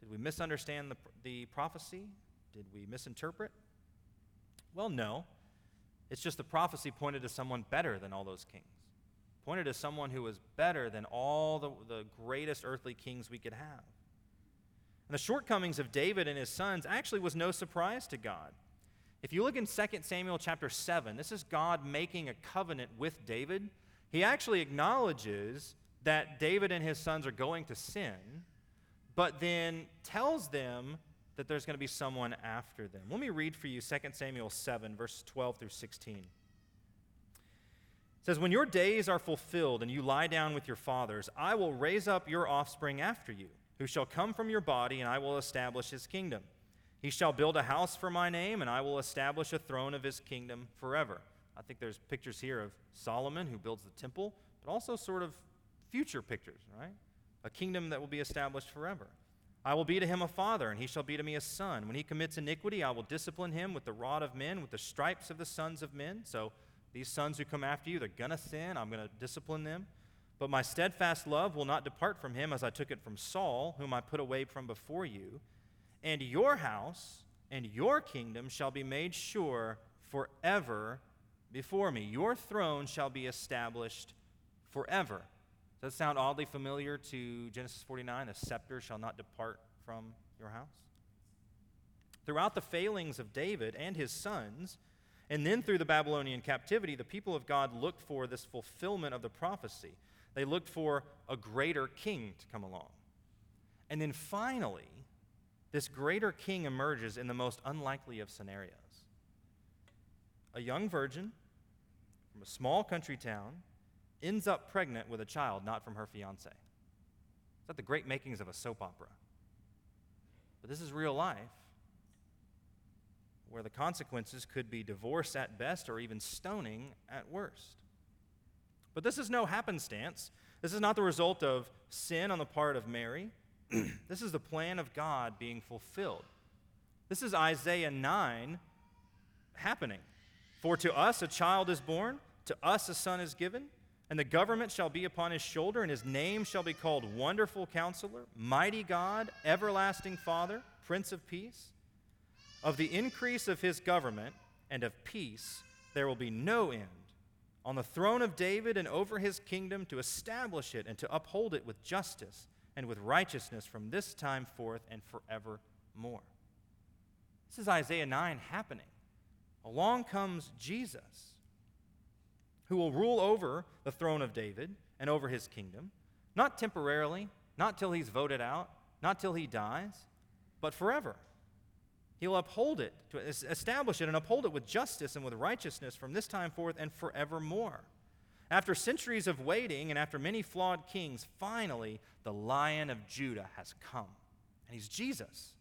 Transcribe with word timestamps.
Did 0.00 0.10
we 0.10 0.18
misunderstand 0.18 0.90
the, 0.90 0.96
the 1.22 1.46
prophecy? 1.46 2.02
Did 2.54 2.64
we 2.72 2.86
misinterpret? 2.86 3.50
Well, 4.74 4.88
no. 4.88 5.24
It's 6.10 6.20
just 6.20 6.36
the 6.36 6.44
prophecy 6.44 6.90
pointed 6.90 7.22
to 7.22 7.28
someone 7.28 7.64
better 7.70 7.98
than 7.98 8.12
all 8.12 8.24
those 8.24 8.44
kings, 8.50 8.64
pointed 9.44 9.64
to 9.64 9.74
someone 9.74 10.10
who 10.10 10.22
was 10.22 10.40
better 10.56 10.90
than 10.90 11.04
all 11.06 11.58
the, 11.58 11.70
the 11.88 12.04
greatest 12.24 12.64
earthly 12.64 12.94
kings 12.94 13.30
we 13.30 13.38
could 13.38 13.52
have. 13.52 13.84
And 15.08 15.14
the 15.14 15.18
shortcomings 15.18 15.78
of 15.78 15.92
David 15.92 16.28
and 16.28 16.38
his 16.38 16.48
sons 16.48 16.86
actually 16.88 17.20
was 17.20 17.34
no 17.34 17.50
surprise 17.50 18.06
to 18.08 18.16
God. 18.16 18.52
If 19.22 19.32
you 19.32 19.42
look 19.42 19.56
in 19.56 19.66
2 19.66 19.82
Samuel 20.02 20.38
chapter 20.38 20.68
7, 20.68 21.16
this 21.16 21.30
is 21.30 21.44
God 21.44 21.84
making 21.84 22.28
a 22.28 22.34
covenant 22.34 22.90
with 22.96 23.26
David. 23.26 23.68
He 24.10 24.24
actually 24.24 24.60
acknowledges 24.60 25.74
that 26.04 26.40
David 26.40 26.72
and 26.72 26.84
his 26.84 26.98
sons 26.98 27.26
are 27.26 27.32
going 27.32 27.64
to 27.66 27.74
sin, 27.74 28.14
but 29.14 29.40
then 29.40 29.86
tells 30.02 30.48
them 30.48 30.98
that 31.40 31.48
there's 31.48 31.64
going 31.64 31.72
to 31.72 31.78
be 31.78 31.86
someone 31.86 32.36
after 32.44 32.86
them. 32.86 33.00
Let 33.08 33.18
me 33.18 33.30
read 33.30 33.56
for 33.56 33.66
you 33.66 33.80
2 33.80 33.96
Samuel 34.12 34.50
7, 34.50 34.94
verses 34.94 35.22
12 35.22 35.56
through 35.56 35.70
16. 35.70 36.16
It 36.16 36.26
says, 38.26 38.38
When 38.38 38.52
your 38.52 38.66
days 38.66 39.08
are 39.08 39.18
fulfilled 39.18 39.80
and 39.80 39.90
you 39.90 40.02
lie 40.02 40.26
down 40.26 40.52
with 40.52 40.68
your 40.68 40.76
fathers, 40.76 41.30
I 41.38 41.54
will 41.54 41.72
raise 41.72 42.06
up 42.06 42.28
your 42.28 42.46
offspring 42.46 43.00
after 43.00 43.32
you, 43.32 43.46
who 43.78 43.86
shall 43.86 44.04
come 44.04 44.34
from 44.34 44.50
your 44.50 44.60
body, 44.60 45.00
and 45.00 45.08
I 45.08 45.16
will 45.16 45.38
establish 45.38 45.88
his 45.88 46.06
kingdom. 46.06 46.42
He 47.00 47.08
shall 47.08 47.32
build 47.32 47.56
a 47.56 47.62
house 47.62 47.96
for 47.96 48.10
my 48.10 48.28
name, 48.28 48.60
and 48.60 48.68
I 48.68 48.82
will 48.82 48.98
establish 48.98 49.54
a 49.54 49.58
throne 49.58 49.94
of 49.94 50.02
his 50.02 50.20
kingdom 50.20 50.68
forever. 50.76 51.22
I 51.56 51.62
think 51.62 51.80
there's 51.80 52.00
pictures 52.10 52.38
here 52.38 52.60
of 52.60 52.72
Solomon 52.92 53.46
who 53.46 53.56
builds 53.56 53.84
the 53.84 53.98
temple, 53.98 54.34
but 54.62 54.70
also 54.70 54.94
sort 54.94 55.22
of 55.22 55.32
future 55.88 56.20
pictures, 56.20 56.60
right? 56.78 56.92
A 57.44 57.48
kingdom 57.48 57.88
that 57.88 57.98
will 57.98 58.08
be 58.08 58.20
established 58.20 58.68
forever. 58.68 59.06
I 59.64 59.74
will 59.74 59.84
be 59.84 60.00
to 60.00 60.06
him 60.06 60.22
a 60.22 60.28
father, 60.28 60.70
and 60.70 60.80
he 60.80 60.86
shall 60.86 61.02
be 61.02 61.16
to 61.16 61.22
me 61.22 61.34
a 61.34 61.40
son. 61.40 61.86
When 61.86 61.96
he 61.96 62.02
commits 62.02 62.38
iniquity, 62.38 62.82
I 62.82 62.90
will 62.92 63.02
discipline 63.02 63.52
him 63.52 63.74
with 63.74 63.84
the 63.84 63.92
rod 63.92 64.22
of 64.22 64.34
men, 64.34 64.62
with 64.62 64.70
the 64.70 64.78
stripes 64.78 65.30
of 65.30 65.36
the 65.36 65.44
sons 65.44 65.82
of 65.82 65.92
men. 65.92 66.22
So 66.24 66.52
these 66.92 67.08
sons 67.08 67.36
who 67.36 67.44
come 67.44 67.62
after 67.62 67.90
you, 67.90 67.98
they're 67.98 68.08
going 68.08 68.30
to 68.30 68.38
sin. 68.38 68.76
I'm 68.76 68.88
going 68.88 69.02
to 69.02 69.10
discipline 69.18 69.64
them. 69.64 69.86
But 70.38 70.48
my 70.48 70.62
steadfast 70.62 71.26
love 71.26 71.54
will 71.54 71.66
not 71.66 71.84
depart 71.84 72.18
from 72.18 72.34
him 72.34 72.54
as 72.54 72.62
I 72.62 72.70
took 72.70 72.90
it 72.90 73.02
from 73.02 73.18
Saul, 73.18 73.74
whom 73.78 73.92
I 73.92 74.00
put 74.00 74.20
away 74.20 74.44
from 74.44 74.66
before 74.66 75.04
you. 75.04 75.40
And 76.02 76.22
your 76.22 76.56
house 76.56 77.24
and 77.50 77.66
your 77.66 78.00
kingdom 78.00 78.48
shall 78.48 78.70
be 78.70 78.82
made 78.82 79.14
sure 79.14 79.78
forever 80.08 81.00
before 81.52 81.92
me. 81.92 82.02
Your 82.02 82.34
throne 82.34 82.86
shall 82.86 83.10
be 83.10 83.26
established 83.26 84.14
forever. 84.70 85.22
Does 85.82 85.94
that 85.94 85.96
sound 85.96 86.18
oddly 86.18 86.44
familiar 86.44 86.98
to 86.98 87.50
Genesis 87.50 87.82
49? 87.86 88.28
A 88.28 88.34
scepter 88.34 88.82
shall 88.82 88.98
not 88.98 89.16
depart 89.16 89.60
from 89.86 90.12
your 90.38 90.50
house. 90.50 90.68
Throughout 92.26 92.54
the 92.54 92.60
failings 92.60 93.18
of 93.18 93.32
David 93.32 93.74
and 93.76 93.96
his 93.96 94.12
sons, 94.12 94.76
and 95.30 95.46
then 95.46 95.62
through 95.62 95.78
the 95.78 95.86
Babylonian 95.86 96.42
captivity, 96.42 96.96
the 96.96 97.04
people 97.04 97.34
of 97.34 97.46
God 97.46 97.74
looked 97.74 98.02
for 98.02 98.26
this 98.26 98.44
fulfillment 98.44 99.14
of 99.14 99.22
the 99.22 99.30
prophecy. 99.30 99.92
They 100.34 100.44
looked 100.44 100.68
for 100.68 101.04
a 101.28 101.36
greater 101.36 101.86
king 101.86 102.34
to 102.38 102.46
come 102.52 102.62
along. 102.62 102.88
And 103.88 104.02
then 104.02 104.12
finally, 104.12 104.88
this 105.72 105.88
greater 105.88 106.30
king 106.30 106.66
emerges 106.66 107.16
in 107.16 107.26
the 107.26 107.34
most 107.34 107.60
unlikely 107.64 108.20
of 108.20 108.28
scenarios. 108.28 108.74
A 110.54 110.60
young 110.60 110.90
virgin 110.90 111.32
from 112.32 112.42
a 112.42 112.46
small 112.46 112.84
country 112.84 113.16
town 113.16 113.62
ends 114.22 114.46
up 114.46 114.70
pregnant 114.70 115.08
with 115.08 115.20
a 115.20 115.24
child 115.24 115.64
not 115.64 115.84
from 115.84 115.94
her 115.94 116.06
fiance. 116.06 116.50
Is 116.50 117.66
that 117.66 117.76
the 117.76 117.82
great 117.82 118.06
makings 118.06 118.40
of 118.40 118.48
a 118.48 118.52
soap 118.52 118.82
opera? 118.82 119.08
But 120.60 120.70
this 120.70 120.80
is 120.80 120.92
real 120.92 121.14
life, 121.14 121.38
where 123.48 123.62
the 123.62 123.70
consequences 123.70 124.44
could 124.44 124.70
be 124.70 124.82
divorce 124.82 125.34
at 125.34 125.58
best 125.58 125.88
or 125.88 125.98
even 125.98 126.20
stoning 126.20 126.92
at 127.08 127.30
worst. 127.30 127.76
But 128.94 129.04
this 129.04 129.18
is 129.18 129.30
no 129.30 129.46
happenstance. 129.46 130.30
This 130.60 130.72
is 130.72 130.80
not 130.80 130.96
the 130.96 131.02
result 131.02 131.42
of 131.42 131.68
sin 131.88 132.30
on 132.30 132.38
the 132.38 132.44
part 132.44 132.76
of 132.76 132.86
Mary. 132.86 133.30
this 134.08 134.20
is 134.20 134.32
the 134.32 134.40
plan 134.40 134.78
of 134.78 134.92
God 134.92 135.38
being 135.38 135.60
fulfilled. 135.60 136.24
This 137.08 137.22
is 137.22 137.34
Isaiah 137.34 137.90
9 137.90 138.58
happening. 139.54 140.00
For 140.60 140.76
to 140.76 140.96
us 140.96 141.22
a 141.22 141.26
child 141.26 141.70
is 141.70 141.80
born, 141.80 142.18
to 142.46 142.56
us 142.62 142.88
a 142.88 142.94
son 142.94 143.20
is 143.20 143.34
given 143.34 143.64
and 144.10 144.18
the 144.18 144.24
government 144.24 144.72
shall 144.72 144.90
be 144.90 145.04
upon 145.04 145.30
his 145.30 145.40
shoulder, 145.40 145.82
and 145.82 145.90
his 145.90 146.04
name 146.04 146.42
shall 146.42 146.64
be 146.64 146.74
called 146.74 147.14
Wonderful 147.14 147.68
Counselor, 147.68 148.22
Mighty 148.36 148.82
God, 148.82 149.30
Everlasting 149.44 150.16
Father, 150.16 150.62
Prince 150.84 151.12
of 151.12 151.24
Peace. 151.28 151.68
Of 152.64 152.76
the 152.76 152.92
increase 152.92 153.46
of 153.46 153.60
his 153.60 153.78
government 153.78 154.34
and 154.70 154.82
of 154.82 155.04
peace 155.04 155.62
there 155.94 156.08
will 156.08 156.16
be 156.16 156.30
no 156.30 156.72
end. 156.72 156.84
On 157.64 157.76
the 157.76 157.82
throne 157.82 158.20
of 158.20 158.36
David 158.36 158.76
and 158.76 158.88
over 158.88 159.18
his 159.18 159.40
kingdom 159.40 159.86
to 159.86 159.98
establish 159.98 160.74
it 160.74 160.86
and 160.88 160.98
to 160.98 161.14
uphold 161.14 161.54
it 161.54 161.64
with 161.64 161.82
justice 161.82 162.48
and 162.76 162.86
with 162.86 162.98
righteousness 162.98 163.64
from 163.64 163.90
this 163.90 164.14
time 164.14 164.46
forth 164.56 164.82
and 164.90 165.02
forevermore. 165.04 166.22
This 167.48 167.58
is 167.58 167.68
Isaiah 167.68 168.06
9 168.06 168.40
happening. 168.50 168.84
Along 169.64 170.04
comes 170.04 170.50
Jesus 170.58 171.34
who 172.70 172.76
will 172.76 172.92
rule 172.92 173.20
over 173.20 173.66
the 173.84 173.92
throne 173.92 174.22
of 174.22 174.32
David 174.32 174.70
and 174.98 175.10
over 175.10 175.28
his 175.28 175.48
kingdom, 175.48 175.90
not 176.36 176.56
temporarily, 176.56 177.28
not 177.58 177.76
till 177.76 177.92
he's 177.92 178.08
voted 178.08 178.40
out, 178.40 178.70
not 179.02 179.18
till 179.18 179.34
he 179.34 179.46
dies, 179.46 179.92
but 180.60 180.72
forever. 180.72 181.16
He'll 182.20 182.36
uphold 182.36 182.80
it, 182.80 182.92
to 183.10 183.18
establish 183.18 184.00
it, 184.00 184.06
and 184.06 184.16
uphold 184.16 184.44
it 184.44 184.52
with 184.52 184.66
justice 184.66 185.16
and 185.16 185.24
with 185.24 185.34
righteousness 185.34 185.96
from 185.96 186.12
this 186.12 186.28
time 186.28 186.52
forth 186.52 186.76
and 186.78 186.92
forevermore. 186.92 187.80
After 188.52 188.74
centuries 188.74 189.26
of 189.26 189.44
waiting 189.44 189.90
and 189.90 189.98
after 189.98 190.18
many 190.18 190.40
flawed 190.40 190.86
kings, 190.86 191.26
finally 191.40 191.98
the 192.22 192.32
Lion 192.32 192.88
of 192.88 193.04
Judah 193.08 193.48
has 193.56 193.74
come. 193.80 194.06
And 194.68 194.74
he's 194.74 194.88
Jesus. 194.88 195.54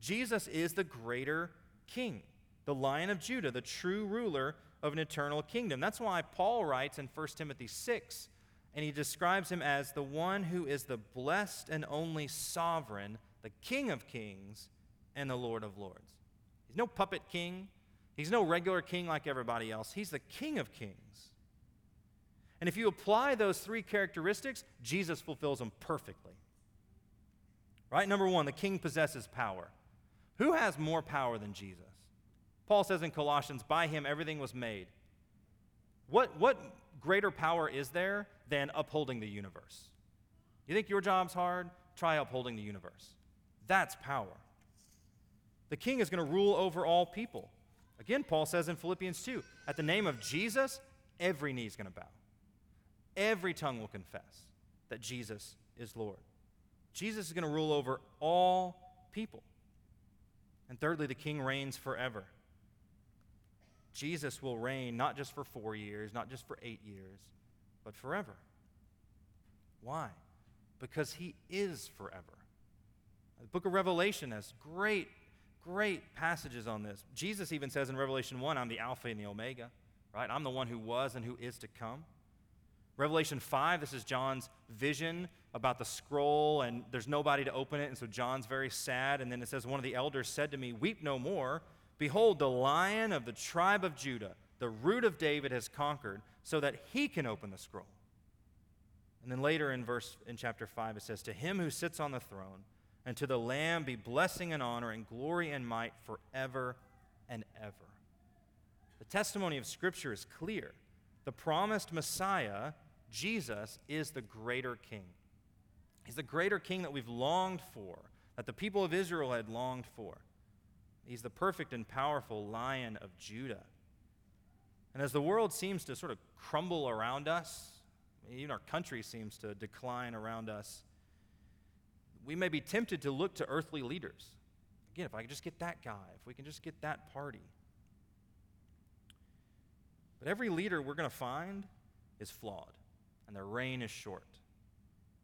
Jesus 0.00 0.48
is 0.48 0.72
the 0.72 0.84
greater 0.84 1.50
king, 1.86 2.22
the 2.64 2.74
Lion 2.74 3.10
of 3.10 3.20
Judah, 3.20 3.50
the 3.50 3.60
true 3.60 4.06
ruler 4.06 4.54
of 4.82 4.92
an 4.92 4.98
eternal 4.98 5.42
kingdom. 5.42 5.80
That's 5.80 6.00
why 6.00 6.22
Paul 6.22 6.64
writes 6.64 6.98
in 6.98 7.08
1 7.14 7.26
Timothy 7.36 7.66
6, 7.66 8.28
and 8.74 8.84
he 8.84 8.92
describes 8.92 9.50
him 9.50 9.62
as 9.62 9.92
the 9.92 10.02
one 10.02 10.44
who 10.44 10.66
is 10.66 10.84
the 10.84 10.98
blessed 10.98 11.68
and 11.68 11.84
only 11.88 12.28
sovereign, 12.28 13.18
the 13.42 13.50
King 13.62 13.90
of 13.90 14.06
kings 14.06 14.68
and 15.14 15.30
the 15.30 15.36
Lord 15.36 15.64
of 15.64 15.78
lords. 15.78 16.12
He's 16.68 16.76
no 16.76 16.86
puppet 16.86 17.22
king, 17.30 17.68
He's 18.16 18.30
no 18.30 18.42
regular 18.42 18.80
king 18.80 19.06
like 19.06 19.26
everybody 19.26 19.70
else, 19.70 19.92
he's 19.92 20.10
the 20.10 20.18
king 20.18 20.58
of 20.58 20.72
kings. 20.72 20.94
And 22.60 22.68
if 22.68 22.76
you 22.78 22.88
apply 22.88 23.34
those 23.34 23.58
three 23.58 23.82
characteristics, 23.82 24.64
Jesus 24.82 25.20
fulfills 25.20 25.58
them 25.58 25.70
perfectly. 25.80 26.32
Right? 27.90 28.08
Number 28.08 28.26
one, 28.26 28.46
the 28.46 28.52
king 28.52 28.78
possesses 28.78 29.28
power. 29.30 29.68
Who 30.38 30.54
has 30.54 30.78
more 30.78 31.02
power 31.02 31.36
than 31.36 31.52
Jesus? 31.52 31.84
Paul 32.66 32.84
says 32.84 33.02
in 33.02 33.10
Colossians, 33.10 33.62
by 33.62 33.86
him 33.86 34.06
everything 34.06 34.38
was 34.38 34.54
made. 34.54 34.86
What, 36.08 36.38
what 36.38 36.58
greater 37.00 37.30
power 37.30 37.68
is 37.68 37.90
there 37.90 38.26
than 38.48 38.70
upholding 38.74 39.20
the 39.20 39.28
universe? 39.28 39.88
You 40.66 40.74
think 40.74 40.88
your 40.88 41.00
job's 41.00 41.32
hard? 41.32 41.70
Try 41.96 42.16
upholding 42.16 42.56
the 42.56 42.62
universe. 42.62 43.14
That's 43.66 43.96
power. 44.02 44.36
The 45.68 45.76
king 45.76 46.00
is 46.00 46.10
going 46.10 46.24
to 46.24 46.32
rule 46.32 46.54
over 46.54 46.86
all 46.86 47.06
people. 47.06 47.50
Again, 47.98 48.24
Paul 48.24 48.46
says 48.46 48.68
in 48.68 48.76
Philippians 48.76 49.22
2 49.22 49.42
at 49.66 49.76
the 49.76 49.82
name 49.82 50.06
of 50.06 50.20
Jesus, 50.20 50.80
every 51.18 51.52
knee 51.52 51.66
is 51.66 51.76
going 51.76 51.86
to 51.86 51.92
bow, 51.92 52.06
every 53.16 53.54
tongue 53.54 53.80
will 53.80 53.88
confess 53.88 54.46
that 54.88 55.00
Jesus 55.00 55.56
is 55.78 55.96
Lord. 55.96 56.18
Jesus 56.92 57.26
is 57.26 57.32
going 57.32 57.44
to 57.44 57.50
rule 57.50 57.72
over 57.72 58.00
all 58.20 58.76
people. 59.12 59.42
And 60.68 60.80
thirdly, 60.80 61.06
the 61.06 61.14
king 61.14 61.40
reigns 61.40 61.76
forever. 61.76 62.24
Jesus 63.96 64.42
will 64.42 64.58
reign 64.58 64.96
not 64.96 65.16
just 65.16 65.34
for 65.34 65.42
four 65.42 65.74
years, 65.74 66.12
not 66.12 66.28
just 66.28 66.46
for 66.46 66.58
eight 66.62 66.80
years, 66.84 67.18
but 67.82 67.94
forever. 67.94 68.34
Why? 69.80 70.08
Because 70.78 71.14
he 71.14 71.34
is 71.48 71.90
forever. 71.96 72.22
The 73.40 73.46
book 73.46 73.64
of 73.64 73.72
Revelation 73.72 74.32
has 74.32 74.52
great, 74.60 75.08
great 75.62 76.14
passages 76.14 76.66
on 76.66 76.82
this. 76.82 77.04
Jesus 77.14 77.52
even 77.52 77.70
says 77.70 77.88
in 77.88 77.96
Revelation 77.96 78.38
1, 78.38 78.58
I'm 78.58 78.68
the 78.68 78.80
Alpha 78.80 79.08
and 79.08 79.18
the 79.18 79.26
Omega, 79.26 79.70
right? 80.14 80.28
I'm 80.30 80.44
the 80.44 80.50
one 80.50 80.66
who 80.66 80.78
was 80.78 81.14
and 81.14 81.24
who 81.24 81.38
is 81.40 81.56
to 81.58 81.68
come. 81.68 82.04
Revelation 82.98 83.40
5, 83.40 83.80
this 83.80 83.94
is 83.94 84.04
John's 84.04 84.50
vision 84.68 85.28
about 85.54 85.78
the 85.78 85.84
scroll, 85.84 86.62
and 86.62 86.82
there's 86.90 87.08
nobody 87.08 87.44
to 87.44 87.52
open 87.52 87.80
it, 87.80 87.86
and 87.86 87.96
so 87.96 88.06
John's 88.06 88.44
very 88.44 88.68
sad. 88.68 89.22
And 89.22 89.32
then 89.32 89.40
it 89.40 89.48
says, 89.48 89.66
One 89.66 89.78
of 89.78 89.84
the 89.84 89.94
elders 89.94 90.28
said 90.28 90.50
to 90.50 90.56
me, 90.58 90.72
Weep 90.72 91.02
no 91.02 91.18
more. 91.18 91.62
Behold, 91.98 92.38
the 92.38 92.48
lion 92.48 93.12
of 93.12 93.24
the 93.24 93.32
tribe 93.32 93.84
of 93.84 93.96
Judah, 93.96 94.34
the 94.58 94.68
root 94.68 95.04
of 95.04 95.18
David, 95.18 95.52
has 95.52 95.68
conquered, 95.68 96.20
so 96.42 96.60
that 96.60 96.76
he 96.92 97.08
can 97.08 97.26
open 97.26 97.50
the 97.50 97.58
scroll. 97.58 97.86
And 99.22 99.32
then 99.32 99.42
later 99.42 99.72
in 99.72 99.84
verse 99.84 100.16
in 100.26 100.36
chapter 100.36 100.66
5, 100.66 100.98
it 100.98 101.02
says, 101.02 101.22
To 101.22 101.32
him 101.32 101.58
who 101.58 101.70
sits 101.70 101.98
on 101.98 102.12
the 102.12 102.20
throne, 102.20 102.64
and 103.04 103.16
to 103.16 103.26
the 103.26 103.38
Lamb 103.38 103.84
be 103.84 103.96
blessing 103.96 104.52
and 104.52 104.62
honor 104.62 104.90
and 104.90 105.06
glory 105.06 105.50
and 105.50 105.66
might 105.66 105.92
forever 106.04 106.76
and 107.28 107.44
ever. 107.60 107.72
The 108.98 109.04
testimony 109.04 109.56
of 109.56 109.66
Scripture 109.66 110.12
is 110.12 110.26
clear. 110.38 110.72
The 111.24 111.32
promised 111.32 111.92
Messiah 111.92 112.72
Jesus 113.10 113.78
is 113.88 114.10
the 114.10 114.22
greater 114.22 114.76
king. 114.76 115.04
He's 116.04 116.16
the 116.16 116.22
greater 116.22 116.58
king 116.58 116.82
that 116.82 116.92
we've 116.92 117.08
longed 117.08 117.60
for, 117.72 117.98
that 118.36 118.46
the 118.46 118.52
people 118.52 118.84
of 118.84 118.94
Israel 118.94 119.32
had 119.32 119.48
longed 119.48 119.86
for. 119.96 120.18
He's 121.06 121.22
the 121.22 121.30
perfect 121.30 121.72
and 121.72 121.86
powerful 121.86 122.46
lion 122.46 122.98
of 123.00 123.16
Judah. 123.16 123.64
And 124.92 125.02
as 125.02 125.12
the 125.12 125.22
world 125.22 125.52
seems 125.52 125.84
to 125.84 125.94
sort 125.94 126.10
of 126.10 126.18
crumble 126.36 126.88
around 126.88 127.28
us, 127.28 127.70
even 128.30 128.50
our 128.50 128.58
country 128.58 129.02
seems 129.02 129.38
to 129.38 129.54
decline 129.54 130.14
around 130.14 130.48
us, 130.48 130.82
we 132.24 132.34
may 132.34 132.48
be 132.48 132.60
tempted 132.60 133.02
to 133.02 133.12
look 133.12 133.34
to 133.34 133.48
earthly 133.48 133.82
leaders. 133.82 134.30
Again, 134.94 135.06
if 135.06 135.14
I 135.14 135.20
can 135.20 135.28
just 135.28 135.44
get 135.44 135.58
that 135.60 135.82
guy, 135.82 136.08
if 136.18 136.26
we 136.26 136.34
can 136.34 136.44
just 136.44 136.62
get 136.62 136.80
that 136.80 137.12
party. 137.12 137.44
But 140.18 140.28
every 140.28 140.48
leader 140.48 140.82
we're 140.82 140.94
going 140.94 141.08
to 141.08 141.14
find 141.14 141.64
is 142.18 142.30
flawed 142.30 142.72
and 143.28 143.36
their 143.36 143.44
reign 143.44 143.82
is 143.82 143.90
short. 143.90 144.24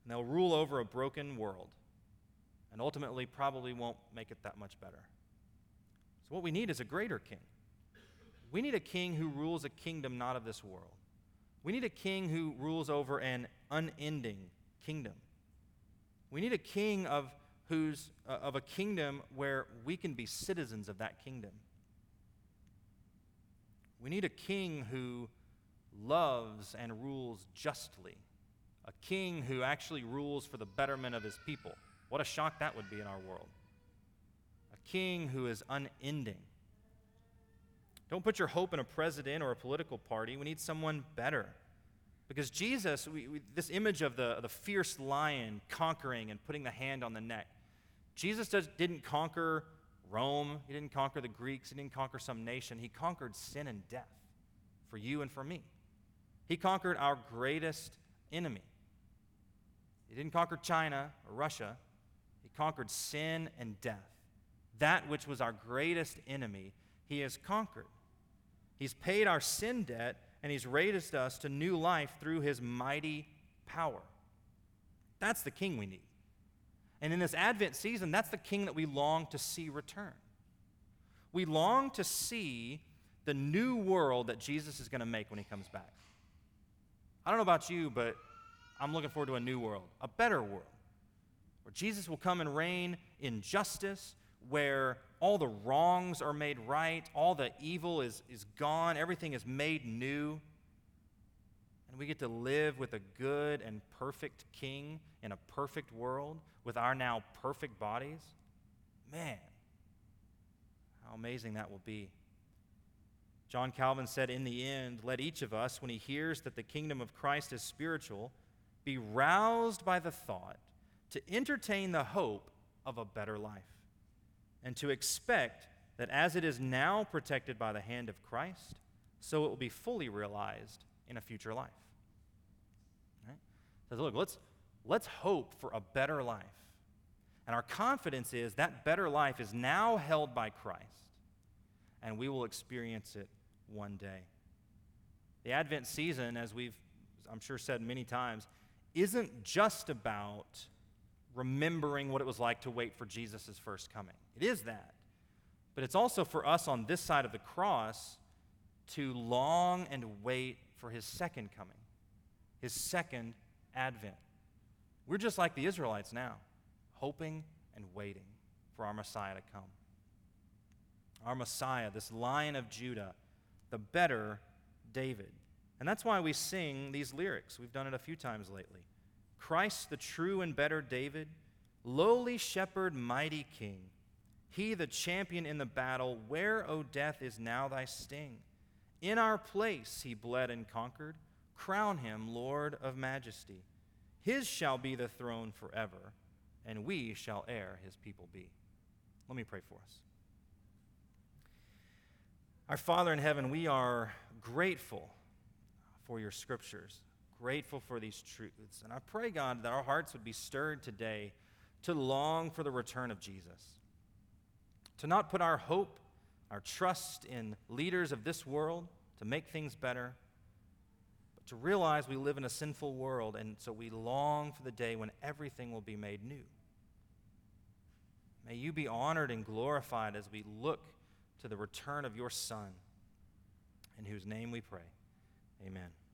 And 0.05 0.11
they'll 0.11 0.25
rule 0.25 0.53
over 0.53 0.79
a 0.79 0.85
broken 0.85 1.37
world 1.37 1.69
and 2.73 2.81
ultimately 2.81 3.27
probably 3.27 3.73
won't 3.73 3.97
make 4.15 4.31
it 4.31 4.39
that 4.43 4.59
much 4.59 4.79
better. 4.81 5.01
What 6.33 6.43
we 6.43 6.51
need 6.51 6.71
is 6.71 6.81
a 6.81 6.85
greater 6.85 7.19
king. 7.19 7.45
We 8.53 8.63
need 8.63 8.75
a 8.75 8.81
king 8.81 9.15
who 9.15 9.29
rules 9.29 9.67
a 9.67 9.69
kingdom 9.69 10.17
not 10.17 10.35
of 10.35 10.47
this 10.47 10.65
world. 10.65 10.97
We 11.63 11.73
need 11.73 11.85
a 11.85 11.91
king 11.91 12.31
who 12.31 12.55
rules 12.59 12.89
over 12.89 13.19
an 13.19 13.49
unending 13.71 14.39
kingdom. 14.83 15.13
We 16.31 16.41
need 16.41 16.55
a 16.55 16.59
king 16.59 17.07
of, 17.07 17.29
who's, 17.69 18.09
uh, 18.27 18.39
of 18.41 18.57
a 18.57 18.63
kingdom 18.63 19.21
where 19.35 19.67
we 19.85 19.99
can 19.99 20.15
be 20.15 20.25
citizens 20.25 20.89
of 20.89 20.97
that 20.99 21.23
kingdom. 21.23 21.51
We 24.03 24.09
need 24.09 24.25
a 24.25 24.31
king 24.31 24.87
who 24.91 25.29
loves 26.03 26.75
and 26.75 27.05
rules 27.05 27.47
justly, 27.53 28.17
a 28.87 28.93
king 29.03 29.43
who 29.43 29.63
actually 29.63 30.03
rules 30.03 30.47
for 30.47 30.57
the 30.57 30.65
betterment 30.65 31.15
of 31.15 31.23
his 31.23 31.39
people. 31.45 31.73
What 32.09 32.23
a 32.23 32.25
shock 32.25 32.59
that 32.61 32.75
would 32.75 32.89
be 32.89 33.01
in 33.01 33.07
our 33.07 33.19
world. 33.19 33.49
King 34.87 35.29
who 35.29 35.47
is 35.47 35.63
unending. 35.69 36.37
Don't 38.11 38.23
put 38.23 38.39
your 38.39 38.49
hope 38.49 38.75
in 38.75 38.81
a 38.81 38.85
president 38.85 39.43
or 39.43 39.51
a 39.51 39.57
political 39.57 39.97
party. 39.97 40.37
We 40.37 40.45
need 40.45 40.61
someone 40.61 41.05
better. 41.17 41.49
Because 42.29 42.51
Jesus, 42.51 43.09
we, 43.09 43.27
we, 43.29 43.41
this 43.55 43.71
image 43.71 44.03
of 44.03 44.17
the, 44.17 44.39
the 44.41 44.49
fierce 44.49 44.99
lion 44.99 45.61
conquering 45.69 46.31
and 46.31 46.45
putting 46.47 46.63
the 46.63 46.71
hand 46.71 47.03
on 47.03 47.13
the 47.13 47.21
neck, 47.21 47.47
Jesus 48.15 48.49
does, 48.49 48.69
didn't 48.77 49.03
conquer 49.03 49.65
Rome, 50.11 50.61
he 50.67 50.75
didn't 50.75 50.93
conquer 50.93 51.23
the 51.23 51.29
Greeks, 51.29 51.71
he 51.71 51.75
didn't 51.75 51.95
conquer 51.95 52.19
some 52.19 52.45
nation. 52.45 52.79
He 52.79 52.89
conquered 52.89 53.35
sin 53.35 53.67
and 53.67 53.89
death 53.89 54.09
for 54.91 54.99
you 54.99 55.23
and 55.23 55.33
for 55.33 55.43
me. 55.43 55.63
He 56.49 56.57
conquered 56.59 56.99
our 56.99 57.17
greatest 57.31 57.97
enemy. 58.31 58.61
He 60.11 60.15
didn't 60.15 60.35
conquer 60.35 60.59
China 60.63 61.11
or 61.27 61.35
Russia, 61.35 61.79
he 62.43 62.51
conquered 62.57 62.91
sin 62.91 63.49
and 63.59 63.81
death. 63.81 64.13
That 64.83 65.09
which 65.09 65.29
was 65.29 65.41
our 65.41 65.53
greatest 65.53 66.19
enemy, 66.27 66.73
he 67.09 67.21
has 67.21 67.37
conquered. 67.37 67.87
He's 68.81 68.95
paid 68.95 69.29
our 69.29 69.41
sin 69.41 69.85
debt 69.85 70.17
and 70.43 70.51
he's 70.51 70.67
raised 70.67 71.15
us 71.15 71.39
to 71.39 71.49
new 71.49 71.77
life 71.77 72.13
through 72.21 72.41
his 72.41 72.61
mighty 72.61 73.29
power. 73.65 74.01
That's 75.21 75.43
the 75.43 75.53
king 75.53 75.79
we 75.79 75.87
need. 75.87 76.03
And 77.01 77.13
in 77.13 77.21
this 77.21 77.33
Advent 77.33 77.77
season, 77.77 78.11
that's 78.11 78.31
the 78.31 78.37
king 78.37 78.65
that 78.65 78.75
we 78.75 78.87
long 78.87 79.29
to 79.31 79.39
see 79.39 79.69
return. 79.69 80.15
We 81.33 81.45
long 81.45 81.93
to 81.93 82.03
see 82.03 82.81
the 83.25 83.35
new 83.35 83.77
world 83.77 84.27
that 84.27 84.41
Jesus 84.41 84.81
is 84.81 84.89
going 84.89 84.99
to 84.99 85.07
make 85.07 85.31
when 85.31 85.39
he 85.39 85.45
comes 85.45 85.69
back. 85.69 85.93
I 87.25 87.31
don't 87.31 87.39
know 87.39 87.43
about 87.43 87.71
you, 87.71 87.89
but 87.89 88.17
I'm 88.81 88.93
looking 88.93 89.11
forward 89.11 89.27
to 89.27 89.37
a 89.37 89.41
new 89.41 89.61
world, 89.61 89.85
a 90.01 90.09
better 90.09 90.43
world, 90.43 90.65
where 91.63 91.73
Jesus 91.73 92.09
will 92.09 92.17
come 92.17 92.41
and 92.41 92.57
reign 92.57 92.97
in 93.21 93.43
justice, 93.43 94.17
where 94.49 94.99
all 95.21 95.39
the 95.39 95.49
wrongs 95.49 96.21
are 96.21 96.33
made 96.33 96.59
right, 96.61 97.09
all 97.15 97.35
the 97.35 97.51
evil 97.61 98.01
is, 98.01 98.23
is 98.29 98.45
gone, 98.59 98.97
everything 98.97 99.33
is 99.33 99.47
made 99.47 99.85
new. 99.87 100.41
And 101.91 101.99
we 101.99 102.07
get 102.07 102.19
to 102.21 102.29
live 102.29 102.79
with 102.79 102.93
a 102.95 103.01
good 103.19 103.61
and 103.61 103.81
perfect 103.99 104.45
king 104.53 105.01
in 105.23 105.33
a 105.33 105.37
perfect 105.55 105.93
world 105.93 106.39
with 106.65 106.77
our 106.77 106.95
now 106.95 107.23
perfect 107.43 107.79
bodies. 107.79 108.21
Man, 109.13 109.39
how 111.07 111.15
amazing 111.15 111.55
that 111.55 111.71
will 111.71 111.83
be. 111.85 112.09
John 113.49 113.71
Calvin 113.71 114.07
said, 114.07 114.31
In 114.31 114.45
the 114.45 114.67
end, 114.67 115.01
let 115.03 115.21
each 115.21 115.43
of 115.43 115.53
us, 115.53 115.83
when 115.83 115.91
he 115.91 115.99
hears 115.99 116.41
that 116.41 116.57
the 116.57 116.63
kingdom 116.63 117.03
of 117.03 117.15
Christ 117.15 117.53
is 117.53 117.61
spiritual, 117.61 118.33
be 118.85 118.97
roused 118.97 119.85
by 119.85 119.99
the 119.99 120.11
thought 120.11 120.57
to 121.11 121.21
entertain 121.31 121.93
the 121.93 122.05
hope 122.05 122.51
of 122.87 122.97
a 122.97 123.05
better 123.05 123.39
life, 123.39 123.61
and 124.65 124.77
to 124.77 124.91
expect 124.91 125.67
that 125.97 126.11
as 126.11 126.37
it 126.37 126.45
is 126.45 126.59
now 126.59 127.05
protected 127.05 127.59
by 127.59 127.73
the 127.73 127.81
hand 127.81 128.09
of 128.09 128.21
Christ, 128.23 128.75
so 129.21 129.45
it 129.45 129.49
will 129.49 129.57
be 129.57 129.69
fully 129.69 130.09
realized 130.09 130.85
in 131.09 131.17
a 131.17 131.21
future 131.21 131.55
life. 131.55 131.71
Right? 133.27 133.37
Says, 133.89 133.99
look, 133.99 134.15
let's, 134.15 134.39
let's 134.85 135.07
hope 135.07 135.55
for 135.61 135.71
a 135.73 135.81
better 135.81 136.23
life. 136.23 136.45
And 137.47 137.55
our 137.55 137.63
confidence 137.63 138.33
is 138.33 138.55
that 138.55 138.85
better 138.85 139.09
life 139.09 139.41
is 139.41 139.53
now 139.53 139.97
held 139.97 140.35
by 140.35 140.51
Christ, 140.51 140.83
and 142.03 142.17
we 142.19 142.29
will 142.29 142.45
experience 142.45 143.17
it 143.17 143.29
one 143.73 143.97
day. 143.97 144.21
The 145.45 145.53
Advent 145.53 145.87
season, 145.87 146.37
as 146.37 146.55
we've, 146.55 146.77
I'm 147.31 147.41
sure, 147.41 147.59
said 147.59 147.81
many 147.81 148.05
times, 148.05 148.47
isn't 148.95 149.43
just 149.43 149.89
about 149.89 150.67
remembering 151.35 152.13
what 152.13 152.21
it 152.21 152.27
was 152.27 152.39
like 152.39 152.61
to 152.61 152.71
wait 152.71 152.95
for 152.95 153.07
Jesus' 153.07 153.61
first 153.65 153.93
coming. 153.93 154.15
It 154.37 154.45
is 154.45 154.63
that. 154.63 154.95
But 155.75 155.85
it's 155.85 155.95
also 155.95 156.25
for 156.25 156.47
us 156.47 156.69
on 156.69 156.87
this 156.87 157.01
side 157.01 157.25
of 157.25 157.33
the 157.33 157.39
cross 157.39 158.19
to 158.93 159.15
long 159.15 159.87
and 159.91 160.23
wait 160.23 160.59
for 160.77 160.91
his 160.91 161.05
second 161.05 161.51
coming, 161.57 161.77
his 162.61 162.73
second 162.73 163.35
advent. 163.75 164.15
We're 165.07 165.19
just 165.19 165.39
like 165.39 165.55
the 165.55 165.67
Israelites 165.67 166.13
now, 166.13 166.35
hoping 166.95 167.45
and 167.75 167.85
waiting 167.95 168.25
for 168.77 168.85
our 168.85 168.93
Messiah 168.93 169.35
to 169.35 169.41
come. 169.53 169.63
our 171.25 171.35
Messiah, 171.35 171.91
this 171.91 172.11
lion 172.11 172.57
of 172.57 172.69
Judah, 172.69 173.15
the 173.71 173.79
better 173.79 174.41
David. 174.93 175.31
And 175.81 175.89
that's 175.89 176.05
why 176.05 176.21
we 176.21 176.33
sing 176.33 176.93
these 176.93 177.13
lyrics. 177.15 177.59
We've 177.59 177.73
done 177.73 177.87
it 177.87 177.95
a 177.95 177.99
few 177.99 178.17
times 178.17 178.49
lately. 178.49 178.81
Christ, 179.39 179.91
the 179.91 179.97
true 179.97 180.41
and 180.41 180.55
better 180.55 180.81
David, 180.81 181.29
lowly 181.85 182.39
shepherd, 182.39 182.95
mighty 182.95 183.47
king. 183.59 183.79
He, 184.53 184.75
the 184.75 184.87
champion 184.87 185.47
in 185.47 185.59
the 185.59 185.67
battle, 185.67 186.19
where, 186.29 186.69
O 186.71 186.83
death, 186.83 187.23
is 187.23 187.39
now 187.39 187.69
thy 187.69 187.87
sting? 187.87 188.37
In 189.01 189.19
our 189.19 189.39
place 189.39 190.03
he 190.05 190.15
bled 190.15 190.51
and 190.51 190.69
conquered. 190.69 191.17
Crown 191.57 191.99
him 191.99 192.29
Lord 192.29 192.77
of 192.83 192.97
majesty. 192.97 193.65
His 194.23 194.47
shall 194.47 194.79
be 194.79 194.95
the 194.95 195.09
throne 195.09 195.53
forever, 195.53 196.13
and 196.67 196.85
we 196.85 197.15
shall 197.15 197.45
heir 197.49 197.79
his 197.85 197.97
people 197.97 198.29
be. 198.33 198.49
Let 199.29 199.37
me 199.37 199.45
pray 199.45 199.61
for 199.69 199.79
us. 199.85 199.99
Our 202.69 202.77
Father 202.77 203.13
in 203.13 203.19
heaven, 203.19 203.51
we 203.51 203.67
are 203.67 204.13
grateful 204.41 205.09
for 206.05 206.21
your 206.21 206.31
scriptures, 206.31 207.01
grateful 207.41 207.81
for 207.81 208.01
these 208.01 208.23
truths. 208.23 208.83
And 208.85 208.93
I 208.93 208.99
pray, 209.11 209.31
God, 209.31 209.63
that 209.63 209.73
our 209.73 209.83
hearts 209.83 210.13
would 210.13 210.25
be 210.25 210.33
stirred 210.33 210.83
today 210.83 211.33
to 211.83 211.95
long 211.95 212.51
for 212.51 212.63
the 212.63 212.71
return 212.71 213.11
of 213.11 213.19
Jesus, 213.19 213.81
to 215.03 215.09
not 215.09 215.31
put 215.33 215.41
our 215.41 215.57
hope, 215.57 215.99
our 216.49 216.61
trust 216.61 217.25
in 217.25 217.57
leaders 217.69 218.13
of 218.13 218.23
this 218.23 218.47
world 218.47 218.87
to 219.19 219.25
make 219.25 219.49
things 219.49 219.75
better, 219.75 220.15
but 221.35 221.45
to 221.49 221.57
realize 221.57 222.07
we 222.07 222.15
live 222.15 222.39
in 222.39 222.45
a 222.45 222.49
sinful 222.49 222.95
world, 222.95 223.35
and 223.35 223.57
so 223.59 223.73
we 223.73 223.91
long 223.91 224.53
for 224.53 224.63
the 224.63 224.71
day 224.71 224.95
when 224.95 225.11
everything 225.21 225.73
will 225.73 225.81
be 225.81 225.97
made 225.97 226.23
new. 226.23 226.45
May 228.47 228.55
you 228.55 228.73
be 228.73 228.87
honored 228.87 229.33
and 229.33 229.45
glorified 229.45 230.15
as 230.15 230.31
we 230.31 230.45
look 230.61 230.93
to 231.41 231.49
the 231.49 231.57
return 231.57 232.05
of 232.05 232.17
your 232.17 232.31
Son, 232.31 232.69
in 233.99 234.05
whose 234.05 234.25
name 234.25 234.53
we 234.53 234.61
pray. 234.61 234.87
Amen. 235.67 235.89